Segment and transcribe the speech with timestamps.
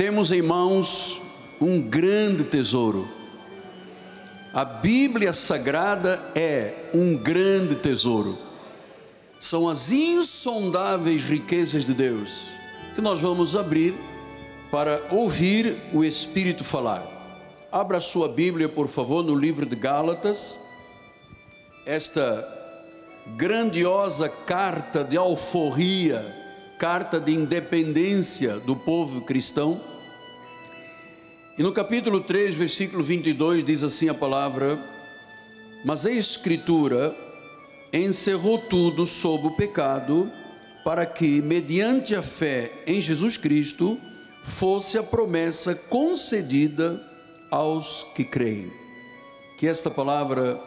[0.00, 1.20] Temos em mãos
[1.60, 3.06] um grande tesouro.
[4.50, 8.38] A Bíblia Sagrada é um grande tesouro.
[9.38, 12.46] São as insondáveis riquezas de Deus
[12.94, 13.94] que nós vamos abrir
[14.70, 17.06] para ouvir o Espírito falar.
[17.70, 20.60] Abra sua Bíblia, por favor, no livro de Gálatas.
[21.84, 22.48] Esta
[23.36, 26.24] grandiosa carta de alforria,
[26.78, 29.89] carta de independência do povo cristão.
[31.60, 34.82] E no capítulo 3, versículo 22, diz assim a palavra:
[35.84, 37.14] Mas a Escritura
[37.92, 40.32] encerrou tudo sob o pecado,
[40.82, 43.98] para que, mediante a fé em Jesus Cristo,
[44.42, 46.98] fosse a promessa concedida
[47.50, 48.72] aos que creem.
[49.58, 50.58] Que esta palavra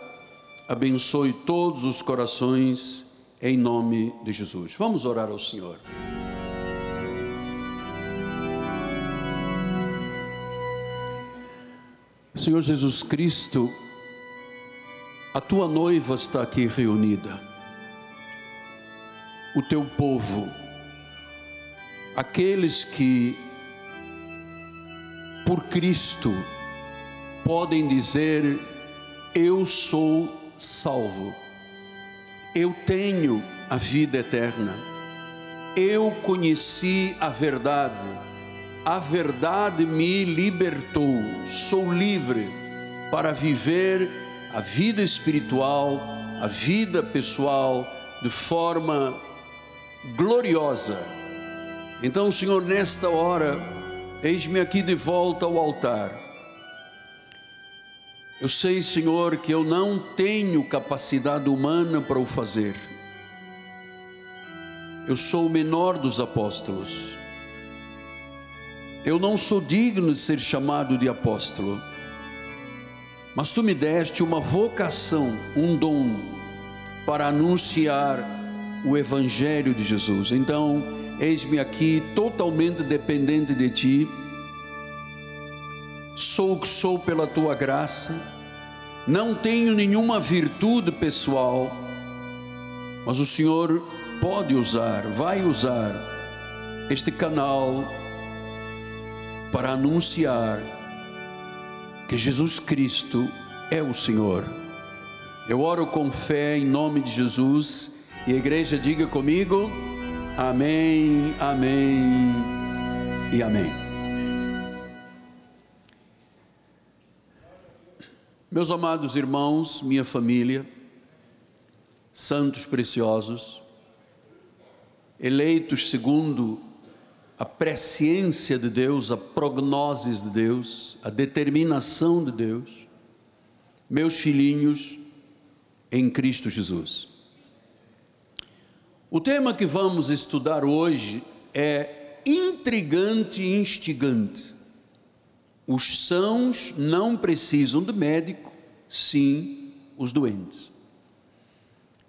[0.70, 3.08] abençoe todos os corações,
[3.42, 4.76] em nome de Jesus.
[4.78, 5.76] Vamos orar ao Senhor.
[12.36, 13.72] Senhor Jesus Cristo,
[15.36, 17.40] a tua noiva está aqui reunida,
[19.56, 20.50] o teu povo,
[22.16, 23.38] aqueles que,
[25.46, 26.34] por Cristo,
[27.44, 28.60] podem dizer:
[29.36, 31.36] Eu sou salvo,
[32.56, 34.76] eu tenho a vida eterna,
[35.78, 38.10] eu conheci a verdade,
[38.86, 42.48] a verdade me libertou, sou livre
[43.12, 44.10] para viver
[44.54, 46.02] a vida espiritual,
[46.42, 47.88] a vida pessoal
[48.22, 49.14] de forma
[50.16, 50.98] gloriosa.
[52.02, 53.58] Então, Senhor, nesta hora,
[54.22, 56.24] eis-me aqui de volta ao altar
[58.44, 62.76] eu sei, Senhor, que eu não tenho capacidade humana para o fazer.
[65.08, 67.16] Eu sou o menor dos apóstolos.
[69.06, 71.82] Eu não sou digno de ser chamado de apóstolo.
[73.36, 76.20] Mas tu me deste uma vocação, um dom
[77.06, 78.20] para anunciar
[78.86, 80.32] o evangelho de Jesus.
[80.32, 80.84] Então,
[81.20, 84.08] eis-me aqui totalmente dependente de ti.
[86.16, 88.34] Sou o que sou pela tua graça
[89.06, 91.70] não tenho nenhuma virtude pessoal,
[93.06, 93.86] mas o Senhor
[94.22, 95.92] pode usar, vai usar
[96.90, 97.84] este canal
[99.54, 100.60] para anunciar
[102.10, 103.30] que Jesus Cristo
[103.70, 104.44] é o Senhor.
[105.48, 109.70] Eu oro com fé em nome de Jesus e a igreja diga comigo:
[110.36, 112.02] Amém, Amém
[113.32, 113.72] e Amém.
[118.52, 120.66] Meus amados irmãos, minha família,
[122.12, 123.62] santos preciosos,
[125.20, 126.60] eleitos segundo
[127.44, 132.88] a presciência de Deus, a prognoses de Deus, a determinação de Deus,
[133.90, 134.98] meus filhinhos
[135.92, 137.10] em Cristo Jesus.
[139.12, 141.22] O tema que vamos estudar hoje
[141.54, 144.54] é intrigante e instigante.
[145.68, 148.54] Os sãos não precisam de médico,
[148.88, 150.72] sim os doentes.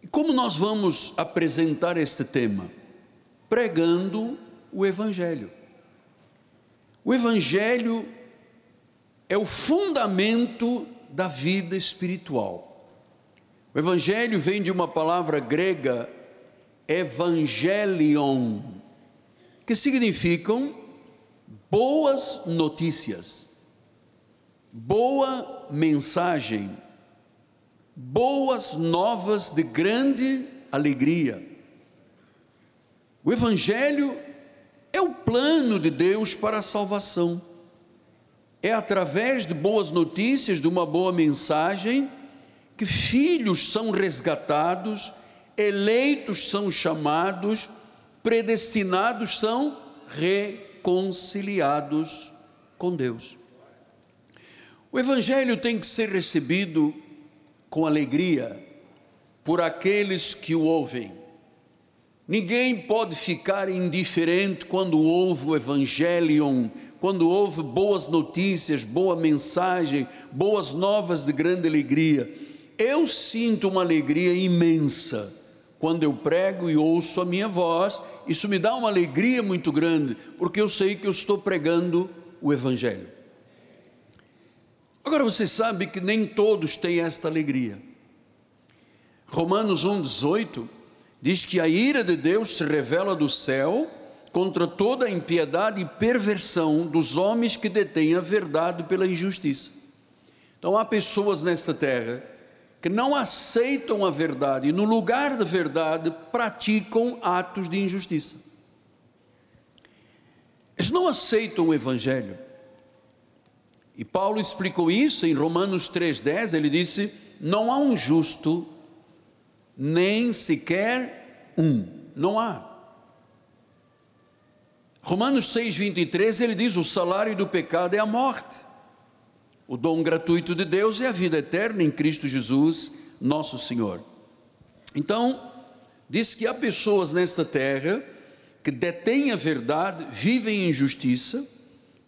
[0.01, 2.71] E como nós vamos apresentar este tema?
[3.49, 4.39] Pregando
[4.75, 5.51] o Evangelho.
[7.05, 8.07] O Evangelho
[9.29, 12.87] é o fundamento da vida espiritual.
[13.73, 16.11] O Evangelho vem de uma palavra grega,
[16.87, 18.61] evangelion,
[19.65, 20.75] que significam
[21.71, 23.45] boas notícias
[24.77, 26.69] boa mensagem,
[27.95, 31.41] boas novas de grande alegria.
[33.23, 34.19] O Evangelho
[34.95, 37.43] é o plano de Deus para a salvação.
[38.63, 42.09] É através de boas notícias, de uma boa mensagem,
[42.77, 45.13] que filhos são resgatados,
[45.57, 47.69] eleitos são chamados,
[48.23, 52.31] predestinados são reconciliados
[52.79, 53.37] com Deus.
[54.93, 56.95] O Evangelho tem que ser recebido
[57.69, 58.65] com alegria
[59.43, 61.24] por aqueles que o ouvem.
[62.27, 70.73] Ninguém pode ficar indiferente quando ouve o Evangelho, quando ouve boas notícias, boa mensagem, boas
[70.73, 72.31] novas de grande alegria.
[72.79, 75.43] Eu sinto uma alegria imensa
[75.79, 80.17] quando eu prego e ouço a minha voz, isso me dá uma alegria muito grande,
[80.39, 82.09] porque eu sei que eu estou pregando
[82.41, 83.07] o Evangelho.
[85.05, 87.79] Agora você sabe que nem todos têm esta alegria.
[89.27, 90.67] Romanos 1,18
[91.25, 93.91] diz que a ira de Deus se revela do céu
[94.31, 99.71] contra toda a impiedade e perversão dos homens que detêm a verdade pela injustiça.
[100.59, 102.23] Então há pessoas nesta terra
[102.83, 108.35] que não aceitam a verdade e, no lugar da verdade, praticam atos de injustiça.
[110.77, 112.37] Eles não aceitam o Evangelho.
[113.97, 116.53] E Paulo explicou isso em Romanos 3,10.
[116.53, 117.11] Ele disse:
[117.41, 118.74] Não há um justo,
[119.77, 121.87] nem sequer um.
[122.15, 122.71] Não há.
[125.03, 128.65] Romanos 6,23 ele diz: O salário do pecado é a morte.
[129.67, 134.01] O dom gratuito de Deus é a vida eterna em Cristo Jesus, nosso Senhor.
[134.95, 135.53] Então,
[136.09, 138.03] diz que há pessoas nesta terra
[138.63, 141.47] que detêm a verdade, vivem em justiça,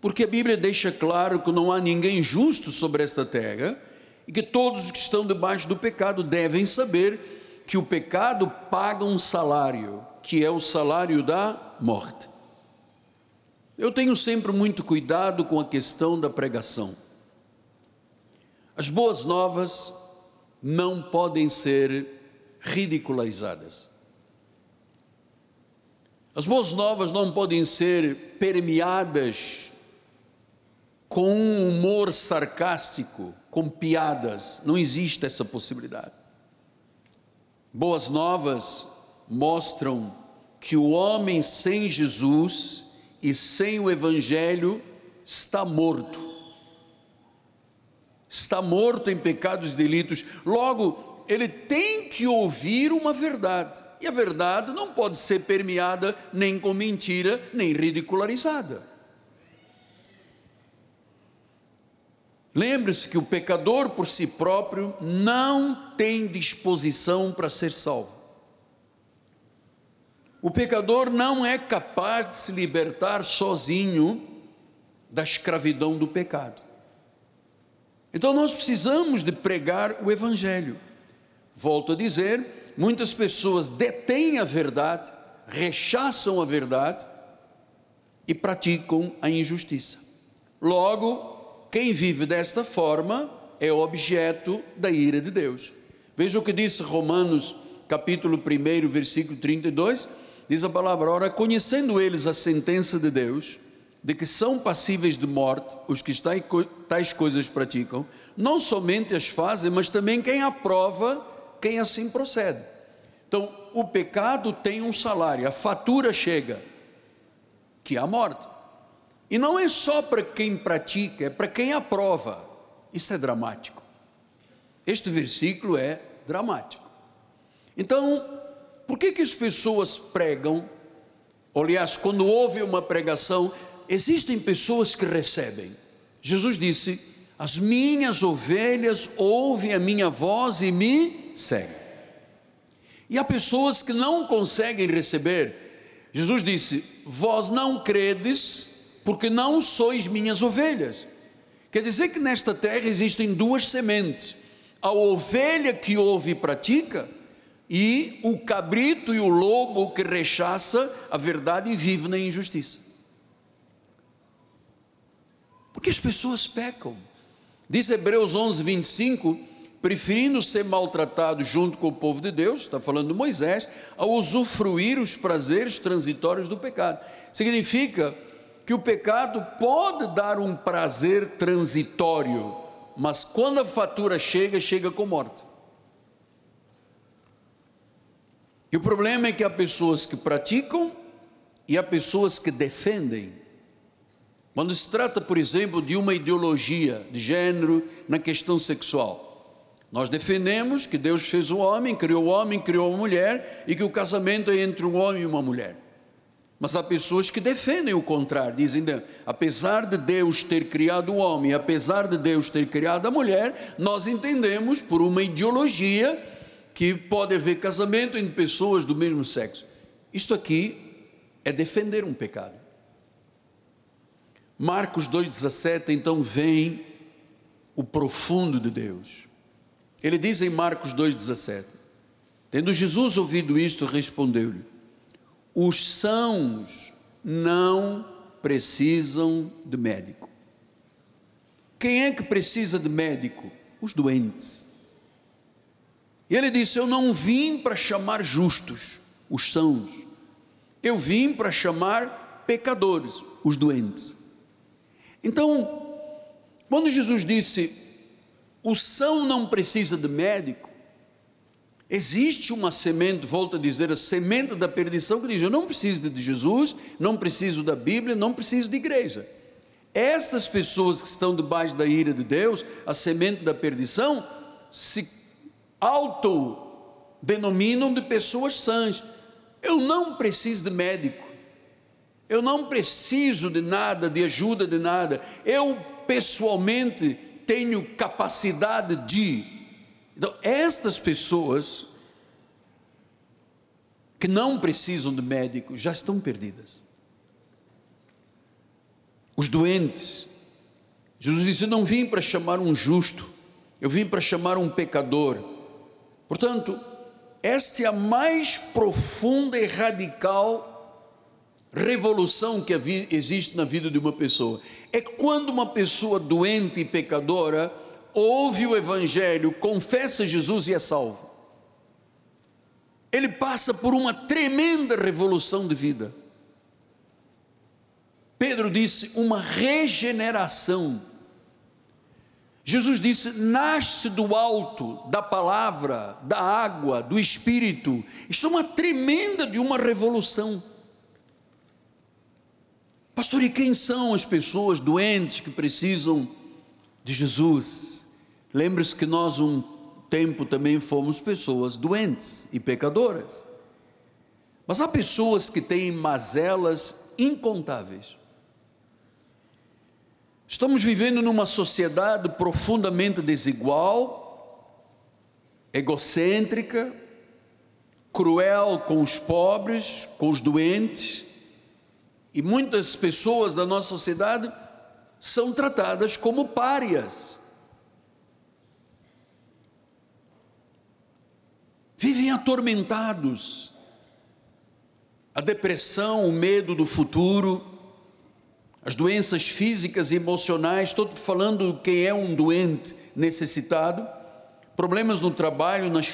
[0.00, 3.78] porque a Bíblia deixa claro que não há ninguém justo sobre esta terra
[4.26, 7.35] e que todos que estão debaixo do pecado devem saber
[7.66, 12.28] que o pecado paga um salário, que é o salário da morte.
[13.76, 16.96] Eu tenho sempre muito cuidado com a questão da pregação.
[18.76, 19.92] As boas novas
[20.62, 22.06] não podem ser
[22.60, 23.88] ridicularizadas.
[26.34, 29.72] As boas novas não podem ser permeadas
[31.08, 34.62] com um humor sarcástico, com piadas.
[34.64, 36.12] Não existe essa possibilidade.
[37.76, 38.86] Boas novas
[39.28, 40.10] mostram
[40.58, 42.84] que o homem sem Jesus
[43.22, 44.80] e sem o Evangelho
[45.22, 46.18] está morto.
[48.26, 54.10] Está morto em pecados e delitos, logo, ele tem que ouvir uma verdade, e a
[54.10, 58.82] verdade não pode ser permeada nem com mentira, nem ridicularizada.
[62.56, 68.10] Lembre-se que o pecador por si próprio não tem disposição para ser salvo.
[70.40, 74.26] O pecador não é capaz de se libertar sozinho
[75.10, 76.62] da escravidão do pecado.
[78.14, 80.78] Então nós precisamos de pregar o Evangelho.
[81.54, 85.12] Volto a dizer, muitas pessoas detêm a verdade,
[85.46, 87.04] rechaçam a verdade
[88.26, 89.98] e praticam a injustiça.
[90.58, 91.35] Logo,
[91.76, 93.28] quem vive desta forma
[93.60, 95.74] é objeto da ira de Deus.
[96.16, 97.54] Veja o que disse Romanos,
[97.86, 100.08] capítulo 1, versículo 32,
[100.48, 103.58] diz a palavra: Ora, conhecendo eles a sentença de Deus,
[104.02, 106.14] de que são passíveis de morte os que
[106.88, 111.22] tais coisas praticam, não somente as fazem, mas também quem aprova,
[111.60, 112.62] quem assim procede.
[113.28, 116.58] Então, o pecado tem um salário, a fatura chega,
[117.84, 118.55] que é a morte.
[119.30, 122.44] E não é só para quem pratica, é para quem aprova.
[122.92, 123.82] Isso é dramático.
[124.86, 126.88] Este versículo é dramático.
[127.76, 128.24] Então,
[128.86, 130.68] por que, que as pessoas pregam?
[131.54, 133.52] Aliás, quando houve uma pregação,
[133.88, 135.74] existem pessoas que recebem.
[136.22, 137.00] Jesus disse:
[137.38, 141.86] As minhas ovelhas ouvem a minha voz e me seguem.
[143.08, 145.54] E há pessoas que não conseguem receber.
[146.12, 148.75] Jesus disse: Vós não credes,
[149.06, 151.06] porque não sois minhas ovelhas.
[151.70, 154.34] Quer dizer que nesta terra existem duas sementes:
[154.82, 157.08] a ovelha que ouve e pratica,
[157.70, 162.80] e o cabrito e o lobo que rechaça a verdade e vive na injustiça.
[165.72, 166.96] Porque as pessoas pecam.
[167.70, 169.38] Diz Hebreus 11, 25:
[169.80, 174.98] preferindo ser maltratado junto com o povo de Deus, está falando de Moisés, a usufruir
[174.98, 176.98] os prazeres transitórios do pecado.
[177.32, 178.12] Significa
[178.66, 182.54] que o pecado pode dar um prazer transitório,
[182.96, 185.44] mas quando a fatura chega, chega com morte.
[188.70, 190.92] E o problema é que há pessoas que praticam
[191.68, 193.46] e há pessoas que defendem
[194.56, 200.86] quando se trata, por exemplo, de uma ideologia de gênero na questão sexual, nós defendemos
[200.86, 204.50] que Deus fez o homem, criou o homem, criou a mulher e que o casamento
[204.50, 205.76] é entre um homem e uma mulher.
[206.58, 208.84] Mas há pessoas que defendem o contrário, dizem,
[209.26, 214.06] apesar de Deus ter criado o homem, apesar de Deus ter criado a mulher, nós
[214.06, 216.18] entendemos por uma ideologia
[216.72, 219.66] que pode haver casamento entre pessoas do mesmo sexo.
[220.12, 221.04] Isto aqui
[221.44, 222.54] é defender um pecado.
[224.58, 226.86] Marcos 2,17, então vem
[227.74, 229.26] o profundo de Deus.
[230.02, 231.64] Ele diz em Marcos 2,17:
[232.50, 234.64] Tendo Jesus ouvido isto, respondeu-lhe:
[235.58, 236.92] Os sãos
[237.24, 238.04] não
[238.42, 240.28] precisam de médico.
[241.78, 243.50] Quem é que precisa de médico?
[243.80, 244.66] Os doentes.
[246.28, 250.02] Ele disse: Eu não vim para chamar justos, os sãos.
[250.82, 254.14] Eu vim para chamar pecadores, os doentes.
[255.24, 255.98] Então,
[256.68, 257.86] quando Jesus disse,
[258.62, 260.65] o são não precisa de médico,
[261.88, 266.10] existe uma semente, volto a dizer, a semente da perdição que diz: eu não preciso
[266.10, 269.26] de Jesus, não preciso da Bíblia, não preciso de igreja.
[269.94, 274.22] Estas pessoas que estão debaixo da ira de Deus, a semente da perdição,
[274.70, 275.08] se
[275.80, 279.02] autodenominam de pessoas sãs.
[279.62, 281.26] Eu não preciso de médico,
[282.28, 285.76] eu não preciso de nada, de ajuda de nada, eu
[286.06, 289.55] pessoalmente tenho capacidade de.
[290.16, 291.86] Então, estas pessoas
[294.18, 296.86] que não precisam de médico já estão perdidas
[299.36, 300.28] os doentes.
[301.20, 303.28] Jesus disse: Eu não vim para chamar um justo,
[303.80, 305.38] eu vim para chamar um pecador.
[306.26, 306.78] Portanto,
[307.42, 310.72] esta é a mais profunda e radical
[311.72, 312.72] revolução que
[313.10, 314.60] existe na vida de uma pessoa.
[314.90, 317.70] É quando uma pessoa doente e pecadora
[318.16, 321.30] ouve o Evangelho, confessa Jesus e é salvo.
[323.12, 326.12] Ele passa por uma tremenda revolução de vida.
[328.38, 331.00] Pedro disse uma regeneração.
[332.64, 338.02] Jesus disse: nasce do alto, da palavra, da água, do espírito.
[338.30, 340.62] Isto é uma tremenda de uma revolução.
[343.14, 346.28] Pastor, e quem são as pessoas doentes que precisam
[347.04, 348.05] de Jesus?
[348.56, 349.60] Lembre-se que nós, um
[350.08, 353.44] tempo, também fomos pessoas doentes e pecadoras.
[354.66, 358.16] Mas há pessoas que têm mazelas incontáveis.
[360.48, 364.88] Estamos vivendo numa sociedade profundamente desigual,
[365.70, 366.90] egocêntrica,
[368.10, 371.26] cruel com os pobres, com os doentes,
[372.32, 374.50] e muitas pessoas da nossa sociedade
[375.20, 377.35] são tratadas como párias.
[381.96, 383.72] Vivem atormentados.
[385.34, 387.62] A depressão, o medo do futuro,
[388.84, 394.06] as doenças físicas e emocionais, estou falando quem é um doente necessitado,
[394.76, 396.08] problemas no trabalho, nas,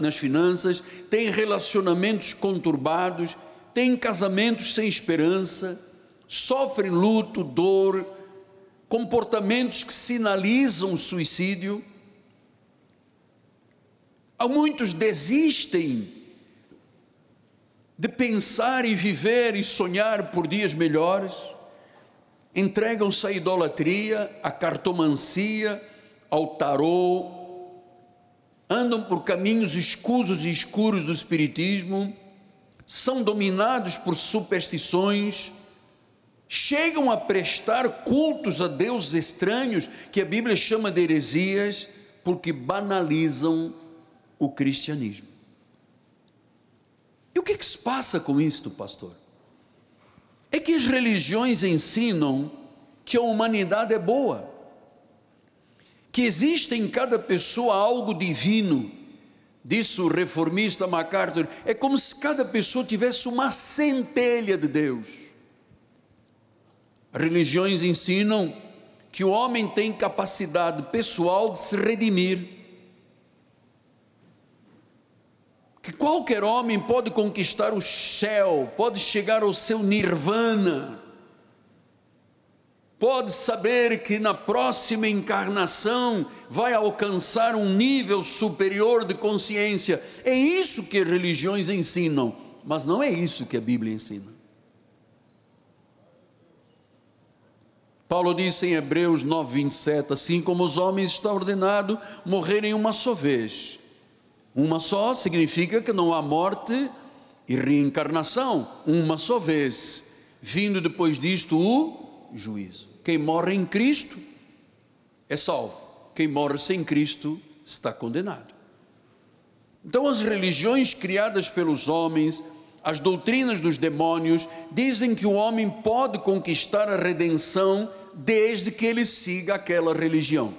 [0.00, 3.36] nas finanças, tem relacionamentos conturbados,
[3.72, 5.80] tem casamentos sem esperança,
[6.26, 8.04] sofre luto, dor,
[8.88, 11.84] comportamentos que sinalizam suicídio.
[14.40, 16.08] Muitos desistem
[17.98, 21.32] de pensar e viver e sonhar por dias melhores
[22.56, 25.80] entregam-se à idolatria, à cartomancia,
[26.30, 27.30] ao tarô,
[28.68, 32.16] andam por caminhos escusos e escuros do espiritismo,
[32.86, 35.52] são dominados por superstições,
[36.48, 41.88] chegam a prestar cultos a deuses estranhos, que a Bíblia chama de heresias,
[42.24, 43.74] porque banalizam
[44.38, 45.28] o cristianismo.
[47.34, 49.14] E o que, que se passa com isto, pastor?
[50.50, 52.50] é que as religiões ensinam
[53.04, 54.48] que a humanidade é boa,
[56.10, 58.90] que existe em cada pessoa algo divino.
[59.64, 65.06] Disse o reformista MacArthur: é como se cada pessoa tivesse uma centelha de Deus.
[67.12, 68.52] Religiões ensinam
[69.10, 72.55] que o homem tem capacidade pessoal de se redimir
[75.86, 81.00] que qualquer homem pode conquistar o céu, pode chegar ao seu nirvana,
[82.98, 90.02] pode saber que na próxima encarnação vai alcançar um nível superior de consciência.
[90.24, 94.34] É isso que religiões ensinam, mas não é isso que a Bíblia ensina.
[98.08, 103.85] Paulo disse em Hebreus 9:27, assim como os homens está ordenado morrerem uma só vez
[104.56, 106.90] uma só significa que não há morte
[107.46, 112.88] e reencarnação, uma só vez, vindo depois disto o juízo.
[113.04, 114.16] Quem morre em Cristo
[115.28, 115.76] é salvo,
[116.14, 118.54] quem morre sem Cristo está condenado.
[119.84, 122.42] Então, as religiões criadas pelos homens,
[122.82, 129.04] as doutrinas dos demônios, dizem que o homem pode conquistar a redenção desde que ele
[129.04, 130.52] siga aquela religião.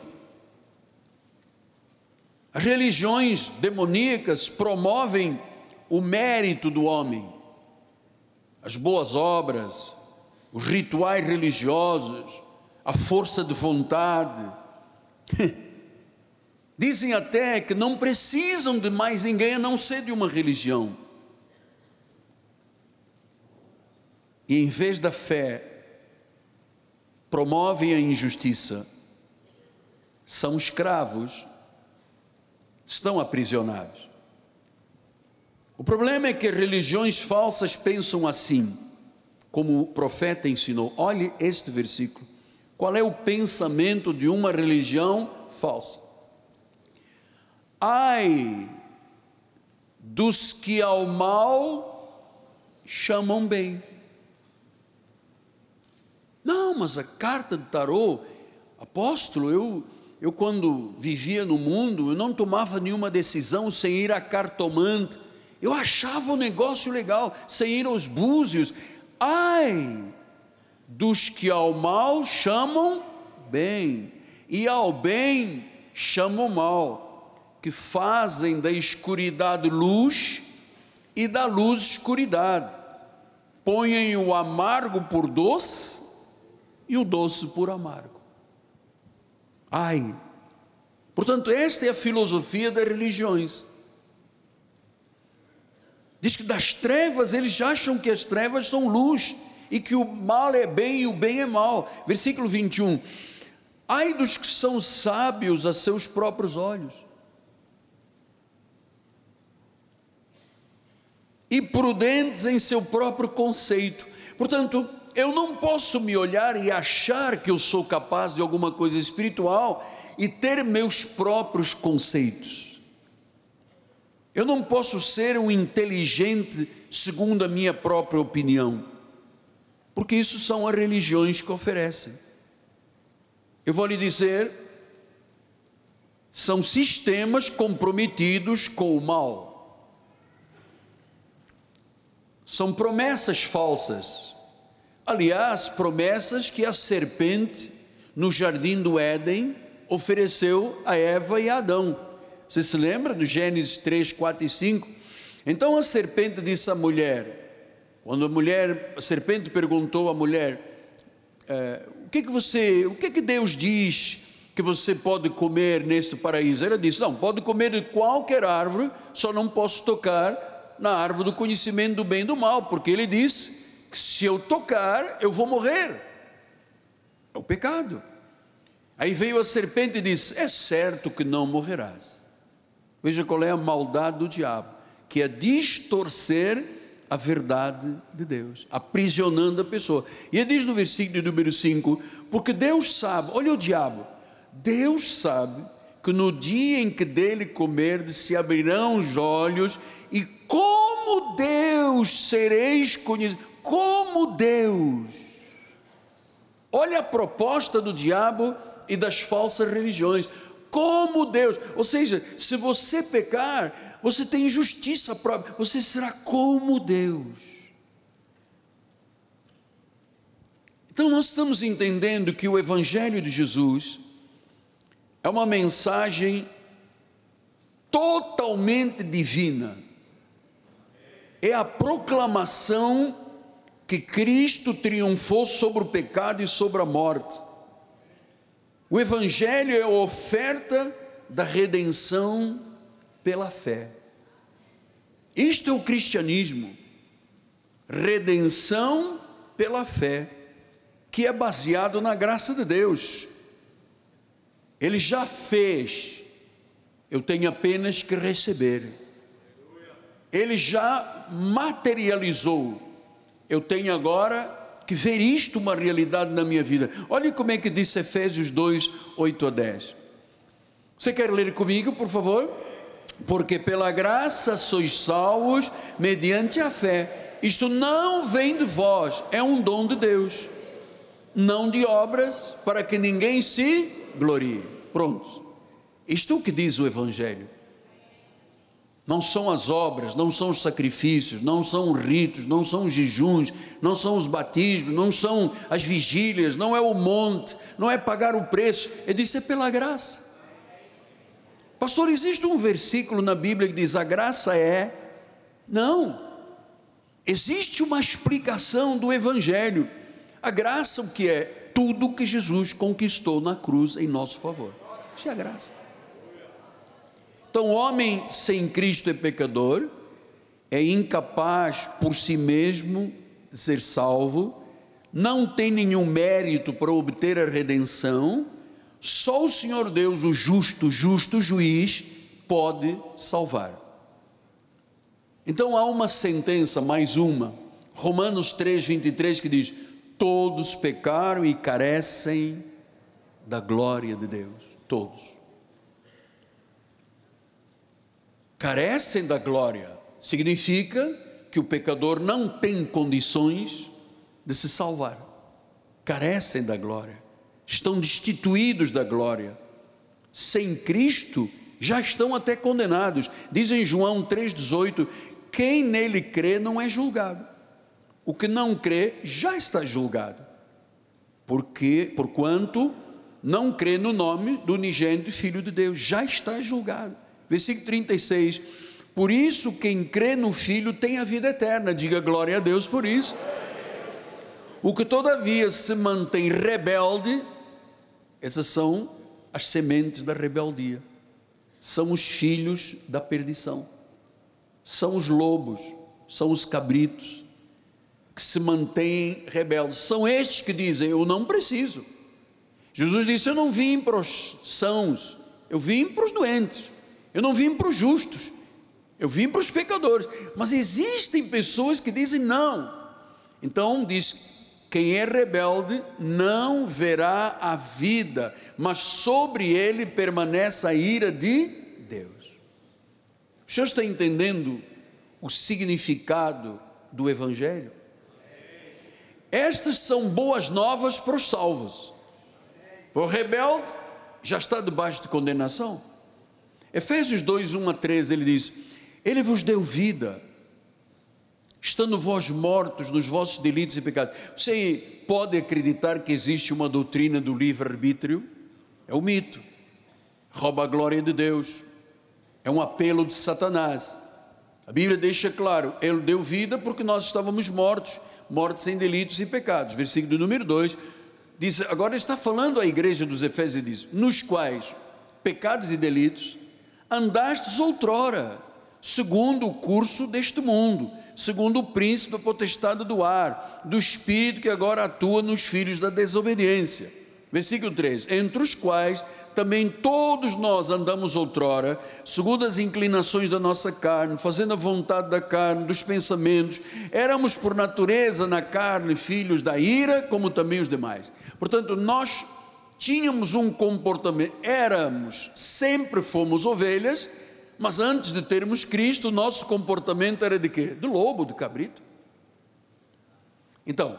[2.58, 5.40] As religiões demoníacas promovem
[5.88, 7.24] o mérito do homem,
[8.64, 9.94] as boas obras,
[10.52, 12.42] os rituais religiosos,
[12.84, 14.44] a força de vontade.
[16.76, 20.98] Dizem até que não precisam de mais ninguém a não ser de uma religião.
[24.50, 25.62] e em vez da fé
[27.30, 28.88] promovem a injustiça,
[30.26, 31.46] são escravos,
[32.88, 34.10] estão aprisionados.
[35.78, 38.76] O problema é que religiões falsas pensam assim,
[39.52, 40.94] como o profeta ensinou.
[40.98, 42.26] Olhe este versículo.
[42.78, 46.00] Qual é o pensamento de uma religião falsa?
[47.80, 48.70] Ai
[50.00, 51.98] dos que ao mal
[52.86, 53.84] chamam bem.
[56.44, 58.22] Não, mas a carta de tarô,
[58.80, 59.84] apóstolo, eu,
[60.20, 65.20] eu quando vivia no mundo, eu não tomava nenhuma decisão sem ir a cartomante.
[65.62, 68.74] Eu achava o negócio legal, sem ir aos búzios.
[69.20, 70.04] Ai
[70.88, 73.04] dos que ao mal chamam
[73.50, 74.14] bem,
[74.48, 80.44] e ao bem chamam mal, que fazem da escuridade luz
[81.16, 82.74] e da luz escuridade,
[83.66, 86.04] põem o amargo por doce
[86.88, 88.17] e o doce por amargo.
[89.72, 90.16] Ai,
[91.14, 93.66] portanto, esta é a filosofia das religiões.
[96.22, 99.36] Diz que das trevas eles acham que as trevas são luz
[99.70, 101.92] e que o mal é bem e o bem é mal.
[102.08, 103.00] Versículo 21.
[103.88, 106.94] Ai dos que são sábios a seus próprios olhos
[111.50, 114.06] e prudentes em seu próprio conceito.
[114.38, 119.00] Portanto, eu não posso me olhar e achar que eu sou capaz de alguma coisa
[119.00, 119.84] espiritual
[120.16, 122.80] e ter meus próprios conceitos.
[124.36, 128.86] Eu não posso ser um inteligente segundo a minha própria opinião,
[129.96, 132.14] porque isso são as religiões que oferecem.
[133.66, 134.52] Eu vou lhe dizer,
[136.32, 139.98] são sistemas comprometidos com o mal,
[142.46, 144.37] são promessas falsas
[145.08, 147.72] Aliás, promessas que a serpente
[148.14, 149.56] no jardim do Éden
[149.88, 151.98] ofereceu a Eva e a Adão.
[152.46, 154.86] Você se lembra do Gênesis 3, 4 e 5?
[155.46, 160.60] Então a serpente disse à mulher, quando a mulher, a serpente perguntou à mulher,
[161.48, 164.20] é, o que que você, o que que Deus diz
[164.54, 166.66] que você pode comer neste paraíso?
[166.66, 171.34] Ela disse, não, pode comer de qualquer árvore, só não posso tocar na árvore do
[171.34, 175.92] conhecimento do bem e do mal, porque ele disse se eu tocar, eu vou morrer.
[177.34, 178.02] É o pecado.
[178.98, 182.18] Aí veio a serpente e disse: É certo que não morrerás.
[183.04, 184.70] Veja qual é a maldade do diabo,
[185.08, 186.64] que é distorcer
[187.10, 190.06] a verdade de Deus, aprisionando a pessoa.
[190.32, 194.06] E ele diz no versículo número 5: Porque Deus sabe, olha o diabo,
[194.52, 195.64] Deus sabe
[196.04, 199.80] que no dia em que dele comer, se abrirão os olhos,
[200.12, 205.14] e como Deus sereis conhecidos como Deus.
[206.72, 208.56] Olha a proposta do diabo
[208.88, 210.30] e das falsas religiões.
[210.72, 211.58] Como Deus.
[211.76, 217.38] Ou seja, se você pecar, você tem justiça própria, você será como Deus.
[220.90, 224.00] Então nós estamos entendendo que o Evangelho de Jesus
[225.22, 226.48] é uma mensagem
[227.92, 229.78] totalmente divina.
[231.42, 233.27] É a proclamação
[233.88, 237.40] que Cristo triunfou sobre o pecado e sobre a morte.
[238.90, 240.94] O Evangelho é a oferta
[241.30, 242.60] da redenção
[243.24, 243.90] pela fé.
[245.36, 246.76] Isto é o cristianismo,
[247.90, 249.22] redenção
[249.56, 250.30] pela fé,
[251.10, 253.28] que é baseado na graça de Deus.
[254.80, 256.24] Ele já fez,
[257.10, 258.84] eu tenho apenas que receber.
[260.32, 262.87] Ele já materializou,
[263.50, 264.50] eu tenho agora
[264.86, 266.90] que ver isto uma realidade na minha vida.
[267.10, 269.96] Olha como é que diz Efésios 2, 8 a 10.
[270.98, 272.50] Você quer ler comigo, por favor?
[273.26, 277.38] Porque pela graça sois salvos mediante a fé.
[277.42, 280.48] Isto não vem de vós, é um dom de Deus,
[281.36, 284.64] não de obras, para que ninguém se glorie.
[284.92, 285.46] Pronto.
[286.08, 287.57] Isto é o que diz o Evangelho
[289.08, 292.94] não são as obras, não são os sacrifícios, não são os ritos, não são os
[292.94, 297.98] jejuns, não são os batismos, não são as vigílias, não é o monte, não é
[297.98, 300.28] pagar o preço, é dizer é pela graça.
[301.80, 304.94] Pastor, existe um versículo na Bíblia que diz: a graça é.
[305.66, 306.20] Não,
[307.26, 309.90] existe uma explicação do Evangelho.
[310.42, 311.44] A graça, o que é?
[311.74, 314.74] Tudo que Jesus conquistou na cruz em nosso favor.
[315.16, 315.77] Isso é a graça.
[317.50, 319.88] Então, o homem sem Cristo é pecador,
[320.70, 323.12] é incapaz por si mesmo
[323.52, 324.64] de ser salvo,
[325.12, 328.46] não tem nenhum mérito para obter a redenção,
[329.00, 332.04] só o Senhor Deus, o justo, justo juiz,
[332.48, 333.72] pode salvar.
[335.46, 337.54] Então há uma sentença, mais uma,
[337.94, 339.74] Romanos 3, 23, que diz:
[340.18, 342.64] Todos pecaram e carecem
[343.46, 345.37] da glória de Deus, todos.
[348.58, 349.90] Carecem da glória,
[350.20, 351.16] significa
[351.52, 353.90] que o pecador não tem condições
[354.46, 355.18] de se salvar,
[356.04, 357.18] carecem da glória,
[357.66, 359.58] estão destituídos da glória.
[360.32, 363.30] Sem Cristo, já estão até condenados.
[363.52, 365.08] Diz em João 3,18:
[365.52, 367.46] quem nele crê não é julgado.
[368.26, 370.46] O que não crê já está julgado.
[371.46, 372.94] Porque, porquanto
[373.42, 377.16] não crê no nome do unigênito Filho de Deus, já está julgado.
[377.50, 378.62] Versículo 36.
[379.16, 381.94] Por isso, quem crê no Filho tem a vida eterna.
[381.94, 383.36] Diga glória a Deus por isso.
[384.82, 387.42] O que todavia se mantém rebelde,
[388.42, 389.10] essas são
[389.52, 391.02] as sementes da rebeldia,
[391.80, 393.98] são os filhos da perdição
[394.88, 395.82] são os lobos,
[396.30, 397.44] são os cabritos
[398.34, 399.98] que se mantêm rebeldes.
[399.98, 402.06] São estes que dizem: Eu não preciso.
[402.94, 406.90] Jesus disse: Eu não vim para os sãos, eu vim para os doentes,
[407.38, 408.52] eu não vim para os justos,
[409.20, 410.28] eu vim para os pecadores.
[410.56, 412.92] Mas existem pessoas que dizem não.
[413.62, 421.32] Então diz: Quem é rebelde não verá a vida, mas sobre ele permanece a ira
[421.32, 421.88] de
[423.68, 424.82] o senhor está entendendo
[425.42, 426.80] o significado
[427.12, 427.92] do Evangelho?
[429.52, 432.14] Estas são boas novas para os salvos.
[433.14, 433.92] O rebelde
[434.42, 436.02] já está debaixo de condenação.
[436.94, 438.74] Efésios 2, 1 a 13, ele diz:
[439.24, 440.42] Ele vos deu vida,
[441.82, 444.36] estando vós mortos nos vossos delitos e pecados.
[444.56, 448.44] Você pode acreditar que existe uma doutrina do livre-arbítrio?
[449.08, 449.60] É o mito,
[450.52, 451.88] rouba a glória de Deus
[452.68, 454.18] é um apelo de Satanás.
[454.86, 458.20] A Bíblia deixa claro: Ele deu vida porque nós estávamos mortos,
[458.50, 459.96] mortos em delitos e pecados.
[459.96, 460.98] Versículo número 2
[461.58, 464.94] diz: agora está falando à igreja dos Efésios e diz: nos quais
[465.42, 466.58] pecados e delitos
[467.10, 468.58] andastes outrora,
[469.02, 474.70] segundo o curso deste mundo, segundo o príncipe da potestade do ar, do espírito que
[474.70, 477.12] agora atua nos filhos da desobediência.
[477.52, 479.24] Versículo 3: entre os quais
[479.58, 485.42] também todos nós andamos outrora, segundo as inclinações da nossa carne, fazendo a vontade da
[485.42, 486.80] carne, dos pensamentos,
[487.12, 491.32] éramos por natureza na carne filhos da ira, como também os demais.
[491.58, 492.46] Portanto, nós
[492.98, 497.30] tínhamos um comportamento, éramos, sempre fomos ovelhas,
[497.78, 500.88] mas antes de termos Cristo, nosso comportamento era de quê?
[500.88, 502.02] De lobo, de cabrito.
[503.86, 504.18] Então,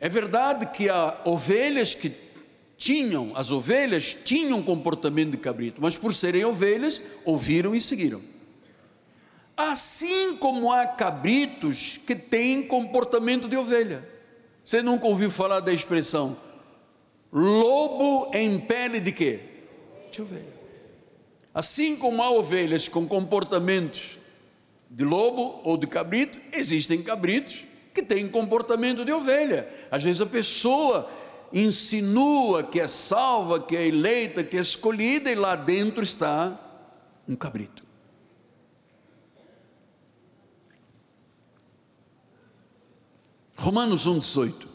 [0.00, 2.12] é verdade que há ovelhas que
[2.76, 8.20] tinham, as ovelhas tinham comportamento de cabrito, mas por serem ovelhas, ouviram e seguiram.
[9.56, 14.08] Assim como há cabritos que têm comportamento de ovelha.
[14.64, 16.36] Você nunca ouviu falar da expressão
[17.32, 19.40] lobo em pele de quê?
[20.10, 20.52] De ovelha.
[21.54, 24.18] Assim como há ovelhas com comportamentos
[24.90, 27.64] de lobo ou de cabrito, existem cabritos
[27.94, 29.66] que têm comportamento de ovelha.
[29.90, 31.08] Às vezes a pessoa
[31.52, 36.58] insinua que é salva, que é eleita, que é escolhida, e lá dentro está
[37.28, 37.82] um cabrito.
[43.56, 44.71] Romanos 1,18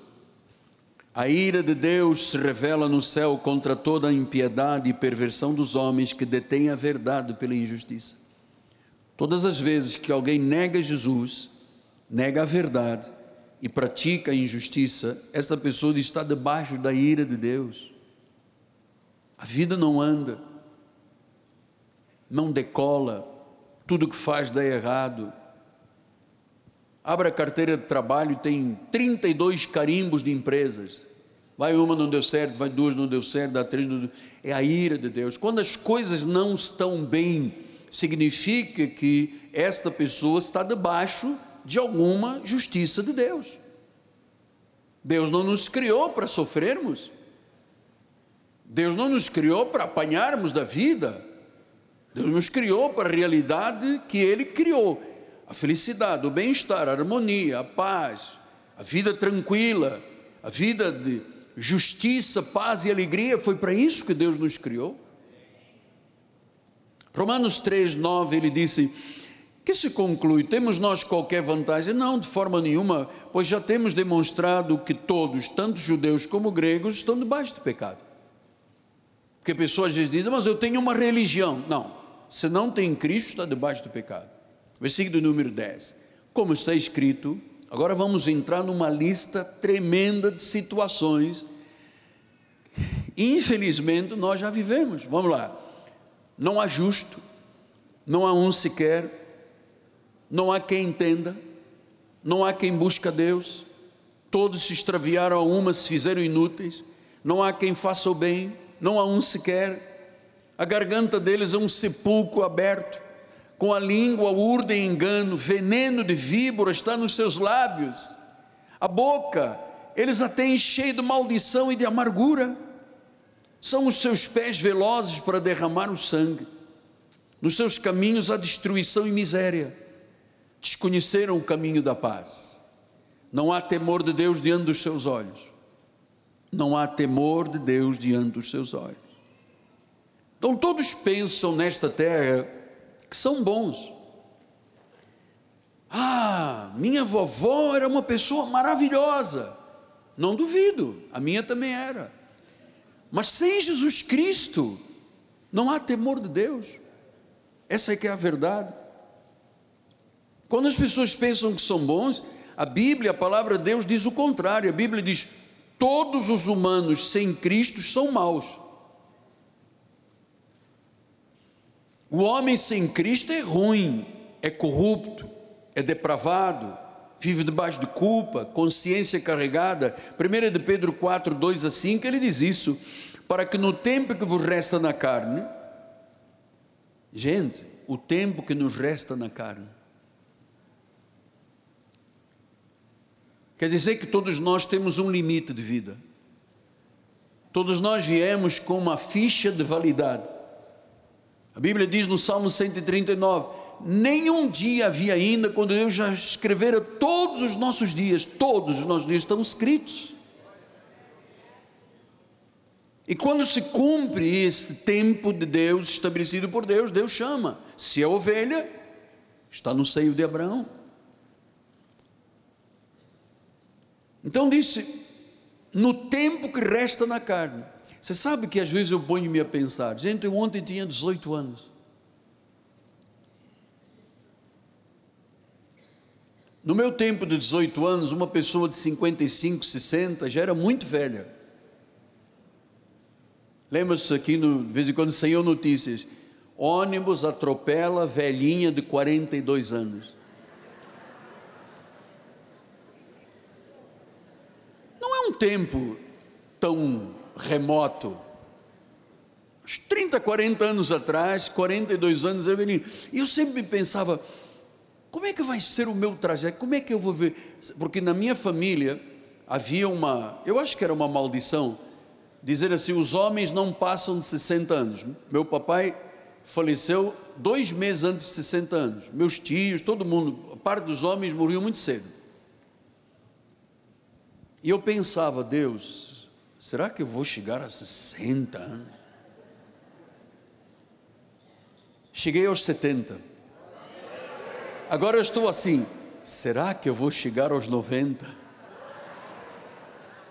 [1.17, 5.73] A ira de Deus se revela no céu contra toda a impiedade e perversão dos
[5.73, 8.17] homens que detêm a verdade pela injustiça.
[9.17, 11.49] Todas as vezes que alguém nega Jesus,
[12.07, 13.11] nega a verdade,
[13.59, 17.91] e pratica a injustiça, esta pessoa está debaixo da ira de Deus.
[19.39, 20.37] A vida não anda,
[22.29, 23.27] não decola,
[23.87, 25.33] tudo que faz dá errado.
[27.03, 31.06] Abre a carteira de trabalho e tem 32 carimbos de empresas.
[31.57, 34.11] Vai uma, não deu certo, vai duas, não deu certo, dá três, não deu...
[34.43, 35.37] é a ira de Deus.
[35.37, 37.51] Quando as coisas não estão bem,
[37.89, 43.57] significa que esta pessoa está debaixo de alguma justiça de Deus.
[45.03, 47.09] Deus não nos criou para sofrermos.
[48.63, 51.25] Deus não nos criou para apanharmos da vida.
[52.13, 55.01] Deus nos criou para a realidade que Ele criou:
[55.47, 58.33] a felicidade, o bem-estar, a harmonia, a paz,
[58.77, 59.99] a vida tranquila,
[60.43, 61.21] a vida de
[61.57, 63.37] justiça, paz e alegria.
[63.37, 64.97] Foi para isso que Deus nos criou.
[67.15, 68.93] Romanos 3, 9, ele disse:
[69.65, 70.43] Que se conclui?
[70.43, 71.93] Temos nós qualquer vantagem?
[71.93, 77.17] Não, de forma nenhuma, pois já temos demonstrado que todos, tanto judeus como gregos, estão
[77.17, 77.97] debaixo do pecado.
[79.39, 81.63] Porque pessoas às vezes dizem, mas eu tenho uma religião.
[81.67, 81.91] Não,
[82.29, 84.29] se não tem Cristo, está debaixo do pecado.
[84.79, 85.95] Versículo número 10.
[86.33, 91.45] Como está escrito, agora vamos entrar numa lista tremenda de situações.
[93.17, 95.05] Infelizmente, nós já vivemos.
[95.05, 95.55] Vamos lá.
[96.37, 97.19] Não há justo,
[98.05, 99.09] não há um sequer,
[100.29, 101.35] não há quem entenda,
[102.23, 103.65] não há quem busca Deus,
[104.29, 106.83] todos se extraviaram a uma, se fizeram inúteis,
[107.23, 109.97] não há quem faça o bem, não há um sequer,
[110.57, 113.01] a garganta deles é um sepulcro aberto,
[113.57, 118.17] com a língua urdem engano, veneno de víbora está nos seus lábios,
[118.79, 119.59] a boca,
[119.95, 122.55] eles a têm cheio de maldição e de amargura,
[123.59, 126.45] são os seus pés velozes para derramar o sangue,
[127.41, 129.75] nos seus caminhos há destruição e miséria,
[130.61, 132.61] desconheceram o caminho da paz,
[133.33, 135.51] não há temor de Deus diante dos seus olhos,
[136.51, 139.07] não há temor de Deus diante dos seus olhos.
[140.37, 142.47] Então todos pensam nesta terra
[143.09, 143.93] que são bons.
[145.89, 149.57] Ah, minha vovó era uma pessoa maravilhosa.
[150.17, 152.11] Não duvido, a minha também era.
[153.11, 154.77] Mas sem Jesus Cristo,
[155.51, 156.79] não há temor de Deus.
[157.69, 158.73] Essa é que é a verdade.
[160.49, 162.23] Quando as pessoas pensam que são bons,
[162.55, 164.69] a Bíblia, a palavra de Deus diz o contrário.
[164.69, 165.27] A Bíblia diz:
[165.77, 168.57] todos os humanos sem Cristo são maus.
[172.09, 174.05] O homem sem Cristo é ruim,
[174.41, 175.27] é corrupto,
[175.75, 176.77] é depravado,
[177.19, 179.95] vive debaixo de culpa, consciência carregada.
[180.17, 182.79] 1 de Pedro 4, 2 a 5, ele diz isso,
[183.27, 185.43] para que no tempo que vos resta na carne,
[187.11, 189.67] gente, o tempo que nos resta na carne,
[193.57, 195.97] quer dizer que todos nós temos um limite de vida,
[197.51, 200.36] todos nós viemos com uma ficha de validade,
[201.57, 203.47] a Bíblia diz no Salmo 139:
[203.83, 209.07] nenhum dia havia ainda quando Deus já escrevera todos os nossos dias, todos os nossos
[209.07, 210.13] dias estão escritos.
[213.07, 217.57] E quando se cumpre esse tempo de Deus estabelecido por Deus, Deus chama.
[217.75, 218.69] Se é ovelha,
[219.49, 220.63] está no seio de Abraão.
[224.23, 225.07] Então disse:
[225.73, 227.63] no tempo que resta na carne,
[228.01, 231.77] você sabe que às vezes eu ponho-me a pensar, gente, eu ontem tinha 18 anos.
[236.63, 241.25] No meu tempo de 18 anos, uma pessoa de 55, 60 já era muito velha.
[243.71, 246.07] Lembra-se aqui, no, de vez em quando saiu notícias:
[246.57, 250.13] ônibus atropela velhinha de 42 anos.
[254.99, 255.95] Não é um tempo
[256.59, 258.17] tão remoto.
[259.63, 262.83] Uns 30, 40 anos atrás, 42 anos eu veni.
[263.11, 264.19] E eu sempre pensava,
[265.11, 266.57] como é que vai ser o meu trajeto?
[266.57, 267.35] Como é que eu vou ver?
[267.77, 269.01] Porque na minha família
[269.47, 271.77] havia uma, eu acho que era uma maldição,
[272.41, 275.05] dizer assim: os homens não passam de 60 anos.
[275.31, 275.95] Meu papai
[276.41, 279.09] faleceu dois meses antes de 60 anos.
[279.13, 282.05] Meus tios, todo mundo, a parte dos homens morriam muito cedo.
[284.63, 286.16] E eu pensava, Deus,
[286.59, 288.87] Será que eu vou chegar a 60 anos?
[292.11, 293.15] Cheguei aos 70.
[294.89, 295.85] Agora eu estou assim.
[296.23, 298.25] Será que eu vou chegar aos 90?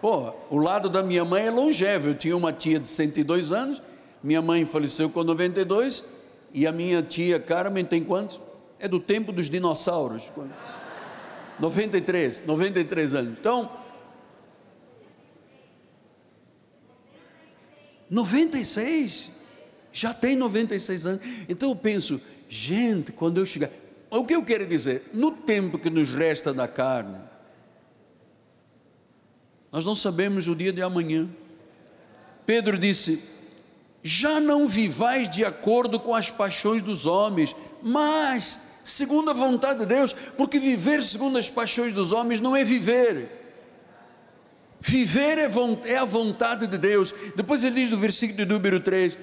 [0.01, 2.09] Pô, o lado da minha mãe é longevo.
[2.09, 3.81] Eu tinha uma tia de 102 anos.
[4.23, 6.05] Minha mãe faleceu com 92.
[6.53, 8.41] E a minha tia Carmen tem quantos?
[8.81, 10.25] É do tempo dos dinossauros.
[11.61, 13.39] 93, 93 anos.
[13.39, 13.71] Então,
[18.11, 19.31] 96,
[19.93, 21.23] já tem 96 anos.
[21.49, 23.71] Então eu penso, gente, quando eu chegar.
[24.11, 25.11] O que eu quero dizer?
[25.13, 27.19] No tempo que nos resta da carne,
[29.73, 31.29] nós não sabemos o dia de amanhã.
[32.47, 33.21] Pedro disse:
[34.03, 39.87] Já não vivais de acordo com as paixões dos homens, mas segundo a vontade de
[39.87, 43.46] Deus, porque viver segundo as paixões dos homens não é viver
[44.81, 45.51] Viver é,
[45.87, 47.15] é a vontade de Deus.
[47.35, 49.19] Depois ele diz no versículo número 3: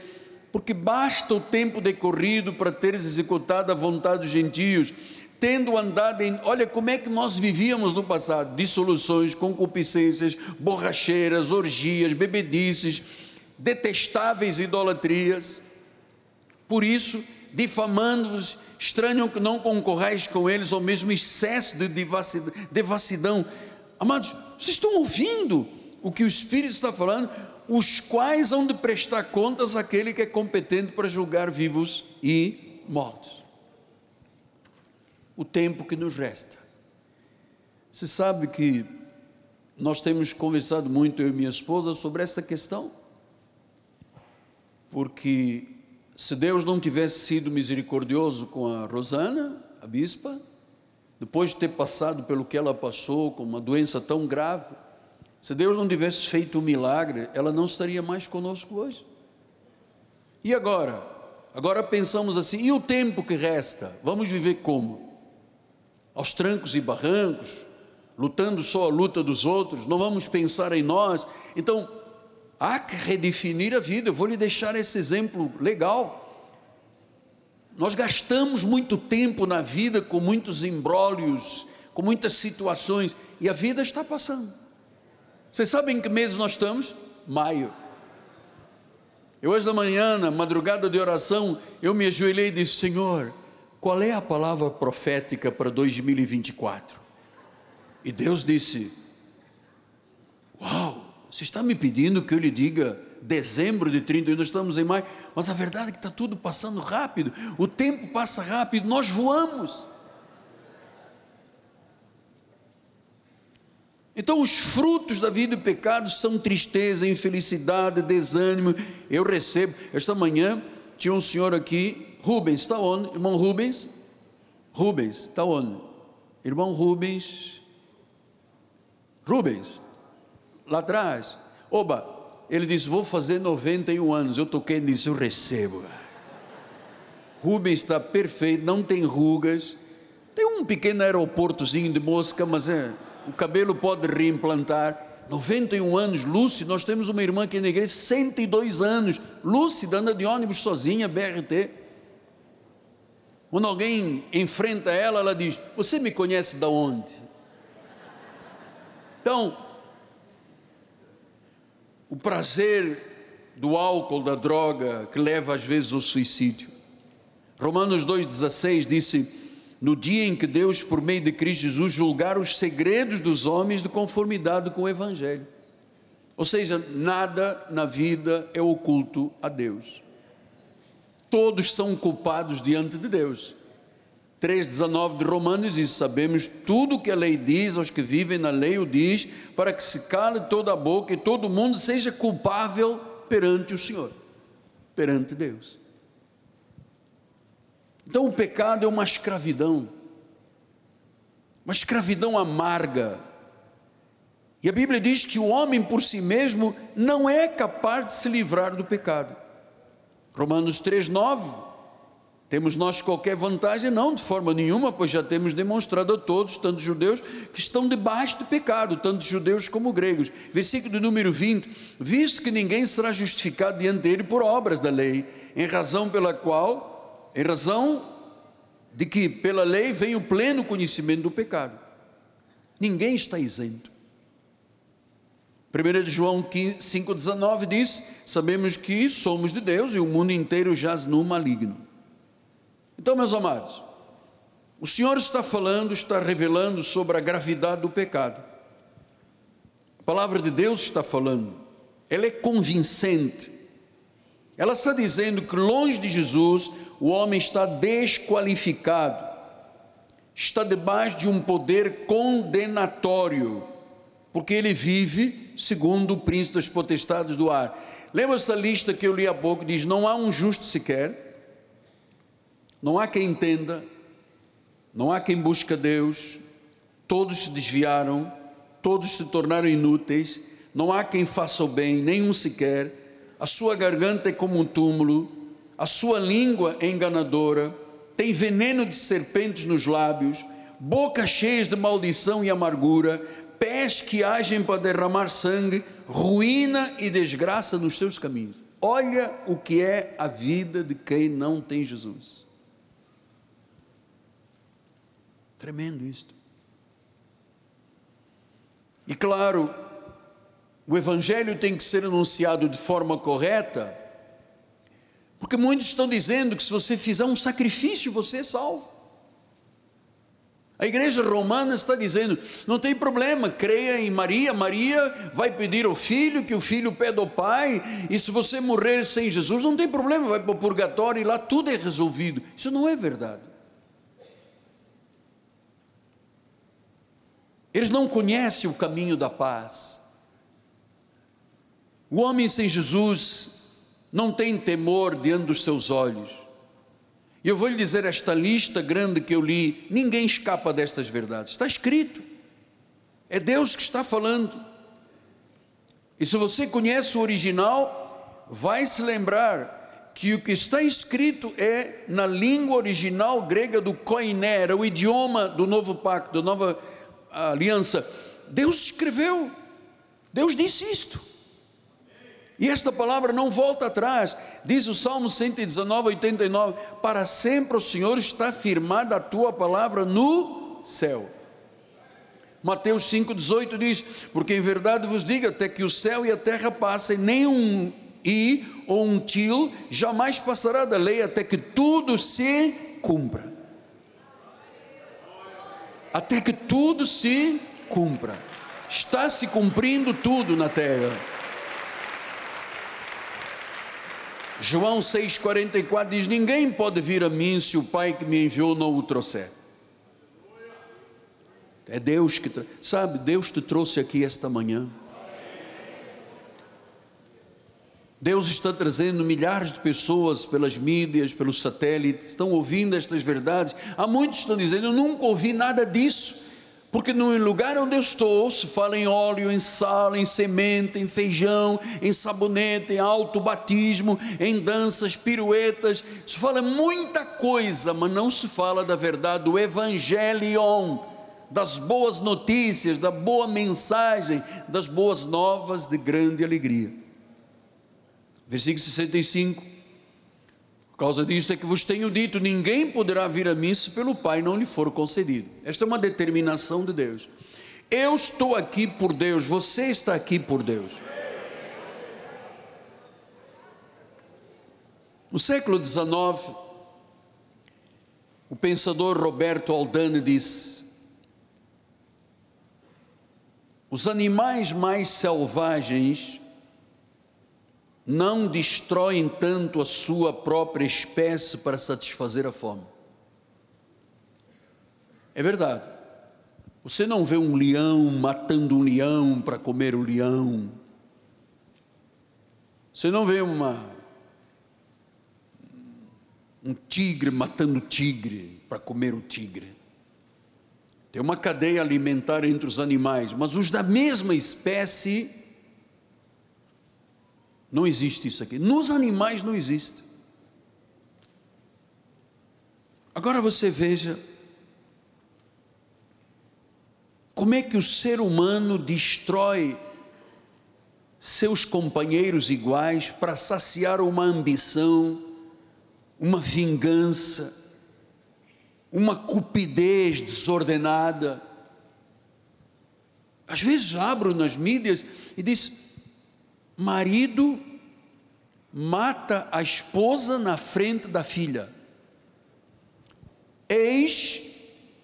[0.52, 4.94] Porque basta o tempo decorrido para teres executado a vontade dos gentios,
[5.39, 6.39] tendo andado em.
[6.44, 13.04] Olha como é que nós vivíamos no passado: dissoluções, concupiscências, borracheiras, orgias, bebedices,
[13.58, 15.62] detestáveis idolatrias.
[16.68, 21.88] Por isso, difamando-vos, Estranho que não concorrais com eles ao mesmo excesso de
[22.70, 23.46] devassidão.
[23.98, 25.67] Amados, vocês estão ouvindo
[26.02, 27.30] o que o Espírito está falando?
[27.67, 33.43] Os quais hão de prestar contas àquele que é competente para julgar vivos e mortos.
[35.36, 36.58] O tempo que nos resta.
[37.91, 38.86] Você sabe que
[39.78, 42.89] nós temos conversado muito, eu e minha esposa, sobre esta questão,
[44.89, 45.67] porque
[46.15, 50.39] se Deus não tivesse sido misericordioso com a Rosana, a bispa,
[51.23, 54.75] depois de ter passado pelo que ela passou, com uma doença tão grave,
[55.41, 59.05] se Deus não tivesse feito o um milagre, ela não estaria mais conosco hoje.
[60.43, 61.01] E agora?
[61.55, 63.89] Agora pensamos assim: e o tempo que resta?
[64.03, 65.13] Vamos viver como?
[66.13, 67.65] Aos trancos e barrancos,
[68.17, 71.25] lutando só a luta dos outros, não vamos pensar em nós.
[71.55, 71.88] Então,
[72.59, 74.09] há que redefinir a vida.
[74.09, 76.22] Eu vou lhe deixar esse exemplo legal.
[77.77, 83.81] Nós gastamos muito tempo na vida com muitos embrólios, com muitas situações, e a vida
[83.81, 84.51] está passando.
[85.51, 86.95] Vocês sabem em que mês nós estamos?
[87.27, 87.73] Maio.
[89.41, 93.33] Eu hoje da manhã, na madrugada de oração, eu me ajoelhei e disse: Senhor,
[93.81, 96.97] qual é a palavra profética para 2024?
[98.05, 99.03] E Deus disse:
[101.34, 105.04] você está me pedindo que eu lhe diga dezembro de 31, nós estamos em maio,
[105.34, 109.88] mas a verdade é que está tudo passando rápido, o tempo passa rápido, nós voamos.
[114.15, 118.76] Então, os frutos da vida e pecado são tristeza, infelicidade, desânimo.
[119.10, 119.74] Eu recebo.
[119.91, 120.62] Esta manhã
[121.00, 123.12] tinha um senhor aqui, Rubens, está onde?
[123.12, 123.89] Irmão Rubens?
[124.72, 125.78] Rubens, está onde?
[126.46, 127.60] Irmão Rubens.
[129.26, 129.82] Rubens,
[130.67, 131.38] lá atrás.
[131.69, 132.06] Oba,
[132.49, 134.38] ele disse: Vou fazer 91 anos.
[134.38, 135.84] Eu toquei nisso, eu recebo.
[137.41, 139.76] Rubens está perfeito, não tem rugas.
[140.34, 142.91] Tem um pequeno aeroportozinho de mosca, mas é,
[143.28, 145.12] o cabelo pode reimplantar.
[145.30, 150.26] 91 anos, Lúcia, nós temos uma irmã aqui na igreja, 102 anos, Lúcia anda de
[150.26, 151.69] ônibus sozinha, BRT.
[153.49, 157.13] Quando alguém enfrenta ela, ela diz: Você me conhece da onde?
[159.21, 159.56] Então,
[162.13, 166.69] o prazer do álcool, da droga, que leva às vezes ao suicídio.
[167.60, 172.60] Romanos 2,16 disse: No dia em que Deus, por meio de Cristo Jesus, julgar os
[172.60, 175.47] segredos dos homens de conformidade com o Evangelho.
[176.38, 180.04] Ou seja, nada na vida é oculto a Deus.
[181.32, 183.56] Todos são culpados diante de Deus.
[184.43, 188.49] 3,19 de Romanos diz: Sabemos tudo o que a lei diz, aos que vivem na
[188.49, 192.97] lei o diz, para que se cale toda a boca e todo mundo seja culpável
[193.29, 194.12] perante o Senhor,
[194.93, 195.79] perante Deus.
[198.06, 199.88] Então o pecado é uma escravidão,
[201.63, 203.17] uma escravidão amarga.
[204.62, 208.27] E a Bíblia diz que o homem por si mesmo não é capaz de se
[208.27, 209.34] livrar do pecado.
[210.34, 211.72] Romanos 3,9
[212.54, 213.89] temos nós qualquer vantagem?
[213.89, 217.20] Não, de forma nenhuma, pois já temos demonstrado a todos, tanto judeus,
[217.52, 220.32] que estão debaixo de pecado, tanto judeus como gregos.
[220.52, 221.68] Versículo número 20:
[222.00, 227.32] Visto que ninguém será justificado diante dele por obras da lei, em razão pela qual,
[227.36, 228.06] em razão
[228.94, 231.76] de que pela lei vem o pleno conhecimento do pecado.
[232.80, 233.89] Ninguém está isento.
[235.74, 241.24] 1 João 5,19 diz: Sabemos que somos de Deus e o mundo inteiro jaz no
[241.24, 241.83] maligno.
[243.04, 243.84] Então, meus amados,
[244.80, 248.42] o Senhor está falando, está revelando sobre a gravidade do pecado.
[250.00, 251.54] A palavra de Deus está falando,
[252.10, 253.52] ela é convincente.
[254.58, 259.22] Ela está dizendo que longe de Jesus o homem está desqualificado,
[260.34, 263.68] está debaixo de um poder condenatório,
[264.32, 267.78] porque ele vive segundo o príncipe das potestades do ar.
[268.13, 269.66] Lembra essa lista que eu li há pouco?
[269.66, 271.22] Diz: Não há um justo sequer
[272.84, 273.82] não há quem entenda,
[274.93, 276.38] não há quem busque Deus,
[277.07, 278.30] todos se desviaram,
[278.82, 280.41] todos se tornaram inúteis,
[280.76, 282.91] não há quem faça o bem, nenhum sequer.
[283.39, 285.32] A sua garganta é como um túmulo,
[285.78, 287.74] a sua língua é enganadora,
[288.18, 290.43] tem veneno de serpentes nos lábios,
[290.78, 293.18] bocas cheias de maldição e amargura,
[293.57, 298.57] pés que agem para derramar sangue, ruína e desgraça nos seus caminhos.
[298.82, 302.43] Olha o que é a vida de quem não tem Jesus.
[305.64, 306.36] Tremendo isto.
[309.07, 309.74] E claro,
[310.86, 313.97] o Evangelho tem que ser anunciado de forma correta,
[315.39, 318.91] Porque muitos estão dizendo que se você fizer um sacrifício, você é salvo.
[320.78, 322.38] A igreja romana está dizendo:
[322.68, 327.20] não tem problema, creia em Maria, Maria vai pedir ao filho, que o filho pede
[327.20, 331.22] ao pai, e se você morrer sem Jesus, não tem problema, vai para o purgatório
[331.22, 332.43] e lá tudo é resolvido.
[332.57, 333.53] Isso não é verdade.
[337.74, 340.01] Eles não conhecem o caminho da paz.
[342.09, 343.61] O homem sem Jesus
[344.11, 346.30] não tem temor diante dos seus olhos.
[347.43, 351.53] E eu vou lhe dizer esta lista grande que eu li, ninguém escapa destas verdades.
[351.53, 352.21] Está escrito.
[353.28, 354.53] É Deus que está falando.
[356.19, 362.05] E se você conhece o original, vai se lembrar que o que está escrito é
[362.07, 366.80] na língua original grega do koiné, era o idioma do novo pacto, da nova
[367.34, 368.05] aliança.
[368.49, 369.51] Deus escreveu.
[370.31, 371.19] Deus disse isto.
[372.57, 378.17] E esta palavra não volta atrás, diz o Salmo 119, 89: Para sempre o Senhor
[378.17, 381.29] está firmada a tua palavra no céu.
[382.61, 386.71] Mateus 5,18 diz: Porque em verdade vos digo, até que o céu e a terra
[386.71, 387.91] passem, nem um
[388.23, 393.53] i ou um til jamais passará da lei, até que tudo se cumpra.
[396.14, 397.59] Até que tudo se
[397.89, 398.38] cumpra.
[398.88, 401.11] Está se cumprindo tudo na terra.
[404.61, 408.95] João 6,44 diz: Ninguém pode vir a mim se o Pai que me enviou não
[408.95, 409.49] o trouxer.
[411.88, 412.49] É Deus que,
[412.82, 414.88] sabe, Deus te trouxe aqui esta manhã.
[418.24, 423.76] Deus está trazendo milhares de pessoas pelas mídias, pelos satélites, estão ouvindo estas verdades.
[423.97, 426.53] Há muitos que estão dizendo: Eu nunca ouvi nada disso.
[426.89, 431.05] Porque no lugar onde eu estou se fala em óleo, em sal, em semente, em
[431.05, 438.30] feijão, em sabonete, em alto batismo, em danças, piruetas, se fala muita coisa, mas não
[438.30, 440.99] se fala da verdade do evangelion,
[441.51, 447.03] das boas notícias, da boa mensagem, das boas novas de grande alegria.
[448.54, 449.74] Versículo 65
[450.91, 454.14] por causa disso é que vos tenho dito: ninguém poderá vir a mim se pelo
[454.14, 455.49] Pai não lhe for concedido.
[455.66, 457.28] Esta é uma determinação de Deus.
[457.89, 461.01] Eu estou aqui por Deus, você está aqui por Deus.
[465.32, 466.56] No século XIX,
[468.47, 471.10] o pensador Roberto Aldani diz:
[473.89, 476.43] os animais mais selvagens
[478.06, 482.84] não destroem tanto a sua própria espécie para satisfazer a fome.
[485.34, 485.89] É verdade.
[486.84, 490.70] Você não vê um leão matando um leão para comer o leão.
[492.93, 493.93] Você não vê uma
[496.66, 499.74] um tigre matando tigre para comer o tigre.
[501.12, 505.30] Tem uma cadeia alimentar entre os animais, mas os da mesma espécie
[507.74, 508.59] não existe isso aqui.
[508.59, 510.03] Nos animais não existe.
[513.15, 514.19] Agora você veja
[517.34, 519.76] como é que o ser humano destrói
[521.19, 525.19] seus companheiros iguais para saciar uma ambição,
[526.19, 527.82] uma vingança,
[528.91, 531.41] uma cupidez desordenada.
[533.47, 535.03] Às vezes abro nas mídias
[535.36, 535.82] e diz:
[536.78, 537.59] marido
[538.74, 541.69] mata a esposa na frente da filha.
[543.69, 544.41] Ex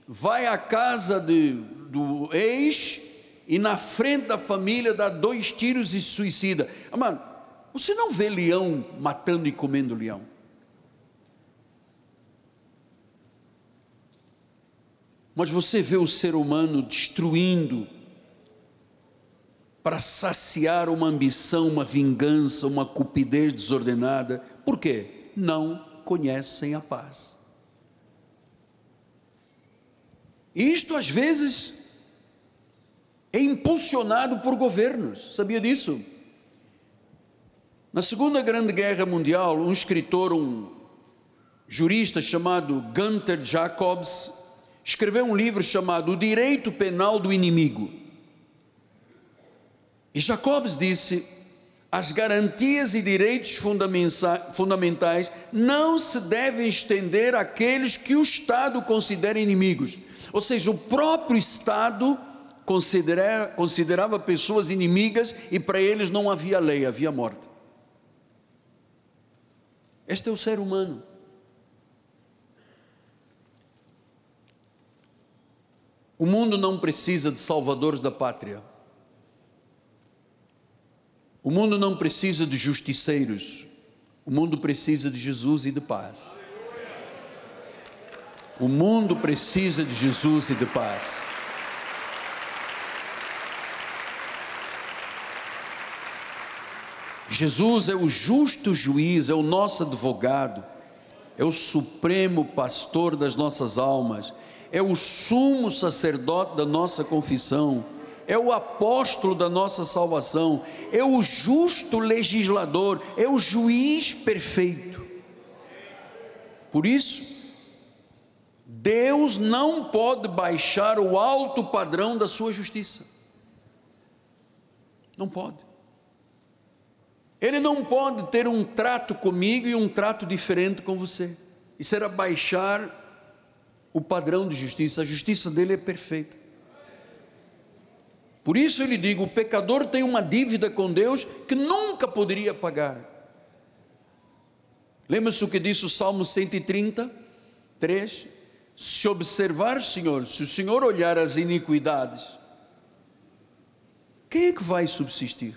[0.08, 1.54] vai à casa de,
[1.90, 3.02] do ex
[3.48, 6.70] e na frente da família dá dois tiros e suicida.
[6.96, 7.22] Mano,
[7.74, 10.22] você não vê leão matando e comendo leão.
[15.36, 17.88] Mas você vê o ser humano destruindo
[19.84, 24.44] para saciar uma ambição, uma vingança, uma cupidez desordenada.
[24.66, 25.32] Por quê?
[25.36, 27.38] Não conhecem a paz.
[30.54, 31.80] Isto às vezes
[33.32, 36.02] é impulsionado por governos, sabia disso?
[37.94, 40.80] Na Segunda Grande Guerra Mundial, um escritor, um
[41.68, 44.32] jurista chamado Gunther Jacobs,
[44.84, 47.99] escreveu um livro chamado O Direito Penal do Inimigo.
[50.20, 51.26] E Jacobs disse:
[51.90, 59.98] as garantias e direitos fundamentais não se devem estender àqueles que o Estado considera inimigos.
[60.34, 62.20] Ou seja, o próprio Estado
[62.66, 67.48] considera, considerava pessoas inimigas e para eles não havia lei, havia morte.
[70.06, 71.02] Este é o ser humano.
[76.18, 78.62] O mundo não precisa de salvadores da pátria.
[81.42, 83.66] O mundo não precisa de justiceiros.
[84.26, 86.40] O mundo precisa de Jesus e de paz.
[88.60, 91.24] O mundo precisa de Jesus e de paz.
[97.30, 100.64] Jesus é o justo juiz, é o nosso advogado,
[101.38, 104.34] é o supremo pastor das nossas almas,
[104.72, 107.86] é o sumo sacerdote da nossa confissão,
[108.30, 110.64] é o apóstolo da nossa salvação,
[110.94, 115.04] é o justo legislador, é o juiz perfeito.
[116.72, 117.58] Por isso,
[118.68, 123.04] Deus não pode baixar o alto padrão da sua justiça.
[125.18, 125.66] Não pode.
[127.42, 131.36] Ele não pode ter um trato comigo e um trato diferente com você.
[131.80, 132.96] Isso era baixar
[133.92, 135.02] o padrão de justiça.
[135.02, 136.38] A justiça dele é perfeita.
[138.44, 143.00] Por isso ele digo, o pecador tem uma dívida com Deus que nunca poderia pagar.
[145.08, 147.12] Lembra-se o que disse o Salmo 130,
[147.80, 148.28] 3?
[148.76, 152.38] Se observar, Senhor, se o Senhor olhar as iniquidades,
[154.30, 155.56] quem é que vai subsistir?